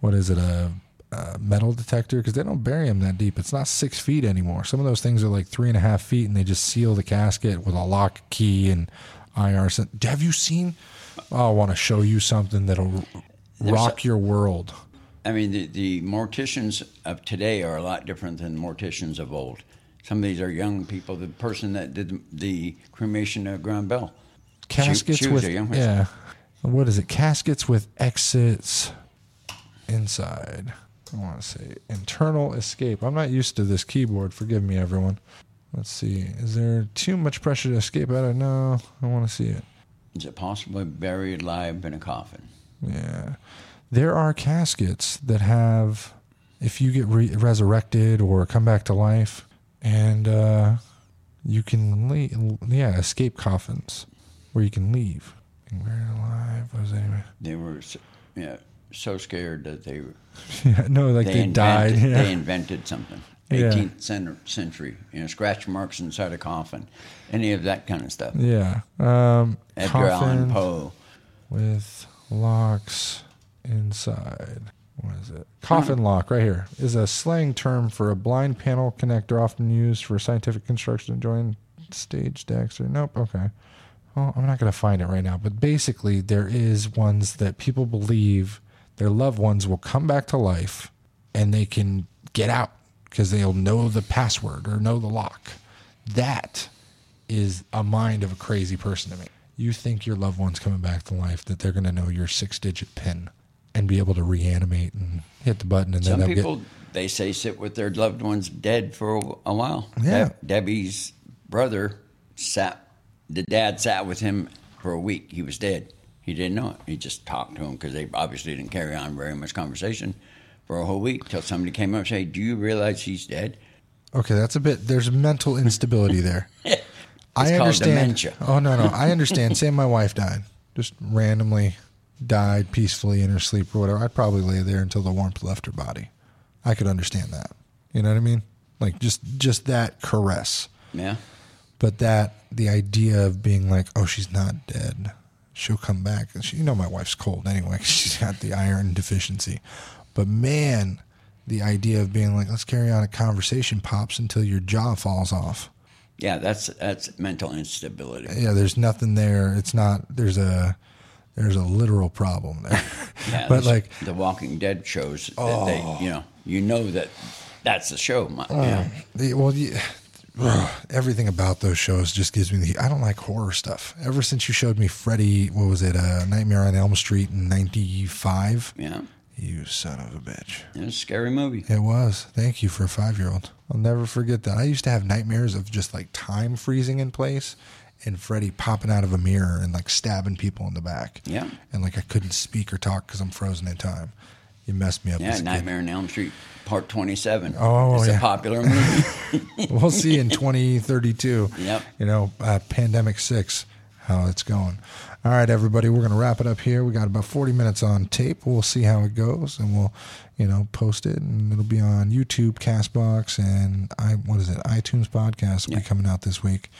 what 0.00 0.14
is 0.14 0.30
it 0.30 0.38
a, 0.38 0.70
a 1.12 1.38
metal 1.38 1.72
detector 1.72 2.18
because 2.18 2.32
they 2.34 2.42
don't 2.42 2.62
bury 2.64 2.88
them 2.88 3.00
that 3.00 3.18
deep. 3.18 3.38
It's 3.38 3.52
not 3.52 3.68
six 3.68 3.98
feet 4.00 4.24
anymore. 4.24 4.64
Some 4.64 4.80
of 4.80 4.86
those 4.86 5.00
things 5.00 5.22
are 5.24 5.28
like 5.28 5.46
three 5.46 5.68
and 5.68 5.76
a 5.76 5.80
half 5.80 6.02
feet, 6.02 6.26
and 6.26 6.36
they 6.36 6.44
just 6.44 6.64
seal 6.64 6.94
the 6.94 7.02
casket 7.02 7.64
with 7.66 7.74
a 7.74 7.84
lock 7.84 8.20
key 8.30 8.70
and 8.70 8.90
IR. 9.36 9.68
Have 10.02 10.22
you 10.22 10.32
seen? 10.32 10.74
Oh, 11.32 11.48
I 11.48 11.52
want 11.52 11.70
to 11.70 11.76
show 11.76 12.02
you 12.02 12.20
something 12.20 12.66
that'll 12.66 13.04
rock 13.60 14.04
your 14.04 14.18
world. 14.18 14.74
I 15.24 15.32
mean, 15.32 15.50
the, 15.50 15.66
the 15.66 16.02
morticians 16.02 16.86
of 17.04 17.24
today 17.24 17.62
are 17.62 17.76
a 17.76 17.82
lot 17.82 18.06
different 18.06 18.38
than 18.38 18.58
morticians 18.58 19.18
of 19.18 19.32
old. 19.32 19.62
Some 20.04 20.18
of 20.18 20.24
these 20.24 20.40
are 20.40 20.50
young 20.50 20.84
people. 20.84 21.16
The 21.16 21.26
person 21.26 21.72
that 21.72 21.94
did 21.94 22.20
the 22.32 22.76
cremation 22.92 23.46
of 23.48 23.62
Graham 23.62 23.88
Bell, 23.88 24.12
caskets 24.68 25.18
she 25.18 25.26
was 25.28 25.42
with 25.42 25.50
a 25.50 25.52
young 25.52 25.68
person. 25.68 25.82
yeah 25.82 26.06
what 26.62 26.88
is 26.88 26.98
it 26.98 27.06
caskets 27.06 27.68
with 27.68 27.86
exits 27.98 28.90
inside 29.88 30.72
i 31.12 31.16
want 31.16 31.40
to 31.40 31.46
say 31.46 31.74
internal 31.88 32.52
escape 32.54 33.02
i'm 33.02 33.14
not 33.14 33.30
used 33.30 33.54
to 33.54 33.62
this 33.62 33.84
keyboard 33.84 34.34
forgive 34.34 34.64
me 34.64 34.76
everyone 34.76 35.18
let's 35.76 35.90
see 35.90 36.26
is 36.38 36.56
there 36.56 36.88
too 36.94 37.16
much 37.16 37.40
pressure 37.40 37.68
to 37.68 37.76
escape 37.76 38.10
out 38.10 38.24
of 38.24 38.34
no 38.34 38.78
i 39.00 39.06
want 39.06 39.26
to 39.26 39.32
see 39.32 39.46
it 39.46 39.62
is 40.16 40.24
it 40.24 40.34
possibly 40.34 40.84
buried 40.84 41.42
alive 41.42 41.84
in 41.84 41.92
a 41.92 41.98
coffin? 41.98 42.48
Yeah 42.82 43.34
there 43.90 44.14
are 44.14 44.32
caskets 44.34 45.16
that 45.18 45.40
have 45.40 46.12
if 46.60 46.80
you 46.80 46.90
get 46.92 47.06
re- 47.06 47.34
resurrected 47.36 48.20
or 48.20 48.44
come 48.46 48.64
back 48.64 48.84
to 48.84 48.92
life 48.94 49.46
and 49.82 50.26
uh 50.28 50.76
you 51.44 51.62
can 51.62 52.08
leave 52.08 52.36
yeah 52.66 52.96
escape 52.98 53.36
coffins 53.36 54.06
where 54.52 54.64
you 54.64 54.70
can 54.70 54.90
leave 54.92 55.34
Being 55.70 55.82
buried 55.82 56.08
alive 56.18 56.72
was 56.74 56.92
anyway 56.92 57.22
They 57.40 57.54
were, 57.56 57.80
so, 57.82 58.00
yeah, 58.34 58.56
so 58.92 59.18
scared 59.18 59.64
that 59.64 59.84
they 59.84 60.00
Yeah, 60.64 60.86
no, 60.88 61.10
like 61.12 61.26
they, 61.26 61.32
they, 61.32 61.46
died. 61.46 61.94
Yeah. 61.96 62.22
They 62.22 62.32
invented 62.32 62.86
something. 62.88 63.22
18th 63.50 64.02
cen- 64.02 64.40
century, 64.44 64.96
you 65.12 65.20
know, 65.20 65.26
scratch 65.28 65.68
marks 65.68 66.00
inside 66.00 66.32
a 66.32 66.38
coffin, 66.38 66.88
any 67.32 67.52
of 67.52 67.62
that 67.62 67.86
kind 67.86 68.02
of 68.02 68.12
stuff. 68.12 68.34
yeah. 68.36 68.80
Um, 68.98 69.56
Edgar 69.76 70.08
Allan 70.08 70.50
Poe. 70.50 70.92
with 71.48 72.06
locks 72.30 73.22
inside. 73.64 74.62
What 74.96 75.14
is 75.22 75.30
it? 75.30 75.46
Coffin 75.60 76.02
lock, 76.02 76.30
right 76.30 76.42
here, 76.42 76.66
is 76.78 76.94
a 76.94 77.06
slang 77.06 77.54
term 77.54 77.90
for 77.90 78.10
a 78.10 78.16
blind 78.16 78.58
panel 78.58 78.94
connector 78.98 79.42
often 79.42 79.70
used 79.70 80.04
for 80.04 80.18
scientific 80.18 80.66
construction 80.66 81.14
to 81.14 81.20
join 81.20 81.56
stage 81.90 82.46
decks. 82.46 82.80
Or 82.80 82.84
nope. 82.88 83.16
Okay. 83.16 83.50
Well, 84.14 84.32
I'm 84.34 84.46
not 84.46 84.58
going 84.58 84.72
to 84.72 84.78
find 84.78 85.02
it 85.02 85.06
right 85.06 85.22
now, 85.22 85.36
but 85.36 85.60
basically, 85.60 86.22
there 86.22 86.48
is 86.48 86.88
ones 86.88 87.36
that 87.36 87.58
people 87.58 87.84
believe 87.84 88.60
their 88.96 89.10
loved 89.10 89.38
ones 89.38 89.68
will 89.68 89.76
come 89.76 90.06
back 90.06 90.26
to 90.28 90.38
life 90.38 90.90
and 91.34 91.52
they 91.52 91.66
can 91.66 92.06
get 92.32 92.48
out 92.48 92.72
because 93.04 93.30
they'll 93.30 93.52
know 93.52 93.88
the 93.88 94.00
password 94.00 94.66
or 94.66 94.80
know 94.80 94.98
the 94.98 95.06
lock. 95.06 95.52
That 96.14 96.70
is 97.28 97.64
a 97.72 97.82
mind 97.82 98.24
of 98.24 98.32
a 98.32 98.36
crazy 98.36 98.76
person 98.76 99.12
to 99.12 99.18
me. 99.18 99.26
You 99.56 99.72
think 99.72 100.06
your 100.06 100.16
loved 100.16 100.38
one's 100.38 100.58
coming 100.58 100.80
back 100.80 101.04
to 101.04 101.14
life, 101.14 101.44
that 101.46 101.58
they're 101.60 101.72
going 101.72 101.84
to 101.84 101.92
know 101.92 102.08
your 102.08 102.26
six 102.26 102.58
digit 102.58 102.94
PIN 102.94 103.30
and 103.74 103.88
be 103.88 103.98
able 103.98 104.14
to 104.14 104.22
reanimate 104.22 104.92
and 104.94 105.22
hit 105.44 105.58
the 105.60 105.64
button 105.66 105.94
and 105.94 106.02
then 106.04 106.12
Some 106.12 106.20
they'll 106.20 106.34
people, 106.34 106.56
get. 106.56 106.66
they 106.92 107.08
say, 107.08 107.32
sit 107.32 107.58
with 107.58 107.74
their 107.74 107.90
loved 107.90 108.20
ones 108.22 108.48
dead 108.48 108.94
for 108.94 109.16
a 109.46 109.54
while. 109.54 109.90
Yeah. 110.02 110.28
Deb- 110.28 110.36
Debbie's 110.46 111.12
brother 111.48 111.98
sat, 112.34 112.86
the 113.30 113.42
dad 113.44 113.80
sat 113.80 114.06
with 114.06 114.20
him 114.20 114.48
for 114.82 114.92
a 114.92 115.00
week. 115.00 115.30
He 115.32 115.42
was 115.42 115.58
dead. 115.58 115.92
He 116.20 116.34
didn't 116.34 116.54
know 116.56 116.70
it. 116.70 116.76
He 116.86 116.96
just 116.96 117.24
talked 117.24 117.54
to 117.56 117.62
him 117.64 117.72
because 117.72 117.92
they 117.94 118.08
obviously 118.12 118.54
didn't 118.56 118.70
carry 118.72 118.94
on 118.94 119.16
very 119.16 119.34
much 119.34 119.54
conversation 119.54 120.14
for 120.66 120.80
a 120.80 120.84
whole 120.84 121.00
week 121.00 121.28
till 121.28 121.40
somebody 121.42 121.70
came 121.70 121.94
up 121.94 122.00
and 122.00 122.08
said, 122.08 122.32
Do 122.32 122.40
you 122.40 122.56
realize 122.56 123.00
he's 123.02 123.26
dead? 123.26 123.56
Okay, 124.14 124.34
that's 124.34 124.56
a 124.56 124.60
bit. 124.60 124.86
There's 124.88 125.10
mental 125.10 125.56
instability 125.56 126.20
there. 126.20 126.48
I 127.36 127.54
understand. 127.54 127.90
dementia. 127.90 128.34
Oh 128.40 128.58
no, 128.58 128.76
no, 128.76 128.90
I 128.92 129.10
understand. 129.12 129.56
Say 129.56 129.70
my 129.70 129.86
wife 129.86 130.14
died, 130.14 130.42
just 130.74 130.94
randomly 131.00 131.76
died 132.24 132.72
peacefully 132.72 133.22
in 133.22 133.30
her 133.30 133.38
sleep 133.38 133.74
or 133.74 133.80
whatever. 133.80 133.98
I'd 133.98 134.14
probably 134.14 134.40
lay 134.40 134.62
there 134.62 134.80
until 134.80 135.02
the 135.02 135.12
warmth 135.12 135.42
left 135.42 135.66
her 135.66 135.72
body. 135.72 136.08
I 136.64 136.74
could 136.74 136.86
understand 136.86 137.32
that. 137.32 137.50
You 137.92 138.02
know 138.02 138.08
what 138.08 138.16
I 138.16 138.20
mean? 138.20 138.42
Like 138.80 138.98
just 138.98 139.20
just 139.38 139.66
that 139.66 140.00
caress. 140.02 140.68
Yeah. 140.92 141.16
But 141.78 141.98
that 141.98 142.34
the 142.50 142.68
idea 142.68 143.26
of 143.26 143.42
being 143.42 143.70
like, 143.70 143.86
oh, 143.94 144.06
she's 144.06 144.32
not 144.32 144.66
dead, 144.66 145.12
she'll 145.52 145.76
come 145.76 146.02
back. 146.02 146.28
And 146.34 146.44
she, 146.44 146.56
you 146.56 146.64
know, 146.64 146.74
my 146.74 146.86
wife's 146.86 147.14
cold 147.14 147.46
anyway. 147.46 147.78
she's 147.82 148.16
got 148.16 148.40
the 148.40 148.54
iron 148.54 148.94
deficiency. 148.94 149.60
But 150.14 150.26
man, 150.26 151.00
the 151.46 151.62
idea 151.62 152.00
of 152.00 152.12
being 152.12 152.34
like, 152.34 152.48
let's 152.48 152.64
carry 152.64 152.90
on 152.90 153.02
a 153.04 153.08
conversation 153.08 153.80
pops 153.80 154.18
until 154.18 154.42
your 154.42 154.60
jaw 154.60 154.94
falls 154.94 155.32
off. 155.32 155.70
Yeah, 156.18 156.38
that's 156.38 156.66
that's 156.68 157.18
mental 157.18 157.52
instability. 157.54 158.28
Yeah, 158.40 158.52
there's 158.52 158.76
nothing 158.76 159.14
there. 159.14 159.54
It's 159.56 159.74
not. 159.74 160.04
There's 160.14 160.38
a 160.38 160.76
there's 161.34 161.56
a 161.56 161.62
literal 161.62 162.08
problem 162.08 162.62
there. 162.62 162.82
Yeah, 163.30 163.48
but 163.48 163.64
like 163.64 163.88
the 164.00 164.14
Walking 164.14 164.58
Dead 164.58 164.86
shows, 164.86 165.28
that 165.36 165.64
they, 165.66 166.04
you 166.04 166.10
know, 166.10 166.22
you 166.44 166.60
know 166.60 166.88
that 166.92 167.08
that's 167.64 167.88
the 167.90 167.96
show. 167.98 168.28
My, 168.28 168.46
yeah. 168.50 168.88
The, 169.16 169.34
well, 169.34 169.52
yeah, 169.52 169.80
everything 170.90 171.26
about 171.26 171.60
those 171.60 171.76
shows 171.78 172.12
just 172.12 172.32
gives 172.32 172.52
me 172.52 172.58
the. 172.58 172.78
I 172.78 172.88
don't 172.88 173.00
like 173.00 173.16
horror 173.18 173.52
stuff. 173.52 173.94
Ever 174.04 174.22
since 174.22 174.46
you 174.48 174.54
showed 174.54 174.78
me 174.78 174.86
Freddy, 174.86 175.48
what 175.48 175.64
was 175.66 175.82
it, 175.82 175.96
uh, 175.96 176.24
Nightmare 176.26 176.60
on 176.62 176.74
Elm 176.76 176.94
Street 176.94 177.30
in 177.30 177.48
'95? 177.48 178.74
Yeah, 178.76 179.00
You 179.36 179.64
son 179.64 179.98
of 179.98 180.14
a 180.14 180.18
bitch. 180.20 180.62
it's 180.74 180.86
a 180.86 180.92
scary 180.92 181.30
movie. 181.30 181.64
It 181.68 181.80
was. 181.80 182.26
Thank 182.32 182.62
you 182.62 182.68
for 182.68 182.84
a 182.84 182.88
five 182.88 183.18
year 183.18 183.30
old. 183.30 183.50
I'll 183.70 183.80
never 183.80 184.06
forget 184.06 184.44
that. 184.44 184.58
I 184.58 184.64
used 184.64 184.84
to 184.84 184.90
have 184.90 185.04
nightmares 185.04 185.54
of 185.54 185.70
just 185.70 185.92
like 185.92 186.08
time 186.12 186.56
freezing 186.56 186.98
in 187.00 187.10
place 187.10 187.56
and 188.04 188.20
Freddy 188.20 188.50
popping 188.50 188.90
out 188.90 189.04
of 189.04 189.12
a 189.12 189.18
mirror 189.18 189.58
and 189.60 189.72
like 189.72 189.88
stabbing 189.88 190.36
people 190.36 190.66
in 190.66 190.74
the 190.74 190.80
back. 190.80 191.22
Yeah. 191.24 191.48
And 191.72 191.82
like 191.82 191.98
I 191.98 192.02
couldn't 192.02 192.32
speak 192.32 192.72
or 192.72 192.78
talk 192.78 193.06
because 193.06 193.20
I'm 193.20 193.30
frozen 193.30 193.66
in 193.66 193.76
time. 193.76 194.12
You 194.66 194.74
messed 194.74 195.04
me 195.04 195.12
up. 195.12 195.20
Yeah, 195.20 195.28
as 195.28 195.36
a 195.36 195.38
kid. 195.38 195.44
Nightmare 195.44 195.78
on 195.78 195.88
Elm 195.88 196.08
Street, 196.08 196.32
Part 196.64 196.88
Twenty 196.88 197.14
Seven. 197.14 197.54
Oh, 197.56 197.94
it's 197.96 198.08
yeah. 198.08 198.16
a 198.16 198.20
popular 198.20 198.62
movie. 198.62 199.68
we'll 199.70 199.92
see 199.92 200.18
in 200.18 200.28
2032. 200.28 201.50
Yep. 201.56 201.82
You 202.00 202.06
know, 202.06 202.32
uh, 202.40 202.58
Pandemic 202.68 203.20
6, 203.20 203.64
how 204.00 204.26
it's 204.26 204.42
going. 204.42 204.78
All 205.24 205.32
right, 205.32 205.48
everybody, 205.48 205.88
we're 205.88 206.00
going 206.00 206.10
to 206.10 206.16
wrap 206.16 206.40
it 206.40 206.46
up 206.46 206.60
here. 206.60 206.84
We 206.84 206.92
got 206.92 207.06
about 207.06 207.24
40 207.24 207.52
minutes 207.52 207.82
on 207.82 208.06
tape. 208.06 208.44
We'll 208.44 208.62
see 208.62 208.82
how 208.82 209.02
it 209.02 209.14
goes 209.14 209.58
and 209.58 209.76
we'll, 209.76 209.92
you 210.36 210.46
know, 210.46 210.68
post 210.72 211.06
it 211.06 211.16
and 211.18 211.50
it'll 211.52 211.64
be 211.64 211.80
on 211.80 212.10
YouTube, 212.10 212.54
Castbox, 212.54 213.38
and 213.38 213.90
I, 213.98 214.12
what 214.12 214.38
is 214.40 214.48
it? 214.50 214.58
iTunes 214.64 215.08
podcast 215.08 215.66
will 215.66 215.74
Yeah. 215.74 215.80
be 215.80 215.84
coming 215.86 216.06
out 216.06 216.22
this 216.22 216.42
week. 216.42 216.70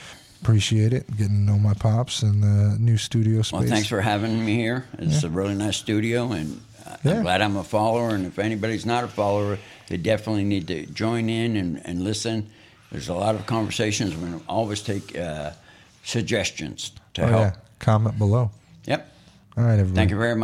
Appreciate 0.43 0.93
it. 0.93 1.07
Getting 1.17 1.47
to 1.47 1.53
know 1.53 1.59
my 1.59 1.73
pops 1.75 2.23
and 2.23 2.43
the 2.43 2.77
new 2.79 2.99
studio 2.99 3.41
space. 3.43 3.53
well, 3.61 3.69
thanks 3.69 3.89
for 3.89 4.01
having 4.03 4.45
me 4.45 4.57
here. 4.57 4.85
It's 4.99 5.23
a 5.25 5.31
really 5.31 5.55
nice 5.55 5.77
studio, 5.79 6.31
and 6.33 6.61
I- 6.87 6.97
Yeah. 7.03 7.13
I'm 7.17 7.23
glad 7.23 7.41
I'm 7.43 7.57
a 7.57 7.65
follower. 7.65 8.11
And 8.15 8.27
if 8.27 8.39
anybody's 8.39 8.85
not 8.87 9.03
a 9.05 9.09
follower, 9.09 9.59
they 9.89 9.97
definitely 9.97 10.45
need 10.45 10.69
to 10.69 10.85
join 10.87 11.29
in 11.31 11.57
and, 11.57 11.81
and 11.85 12.05
listen. 12.05 12.47
There's 12.93 13.09
a 13.09 13.15
lot 13.15 13.35
of 13.35 13.47
conversations. 13.47 14.13
To 14.15 14.41
always 14.49 14.83
take 14.83 15.17
uh, 15.19 15.51
suggestions 16.05 16.93
to 17.15 17.23
Oh, 17.23 17.27
help. 17.27 17.41
yeah. 17.43 17.53
Comment 17.79 18.17
below. 18.19 18.51
Yep. 18.87 19.13
All 19.57 19.65
right, 19.65 19.73
everybody. 19.73 19.95
Thank 19.97 20.11
you 20.11 20.17
very 20.19 20.29
much. 20.31 20.35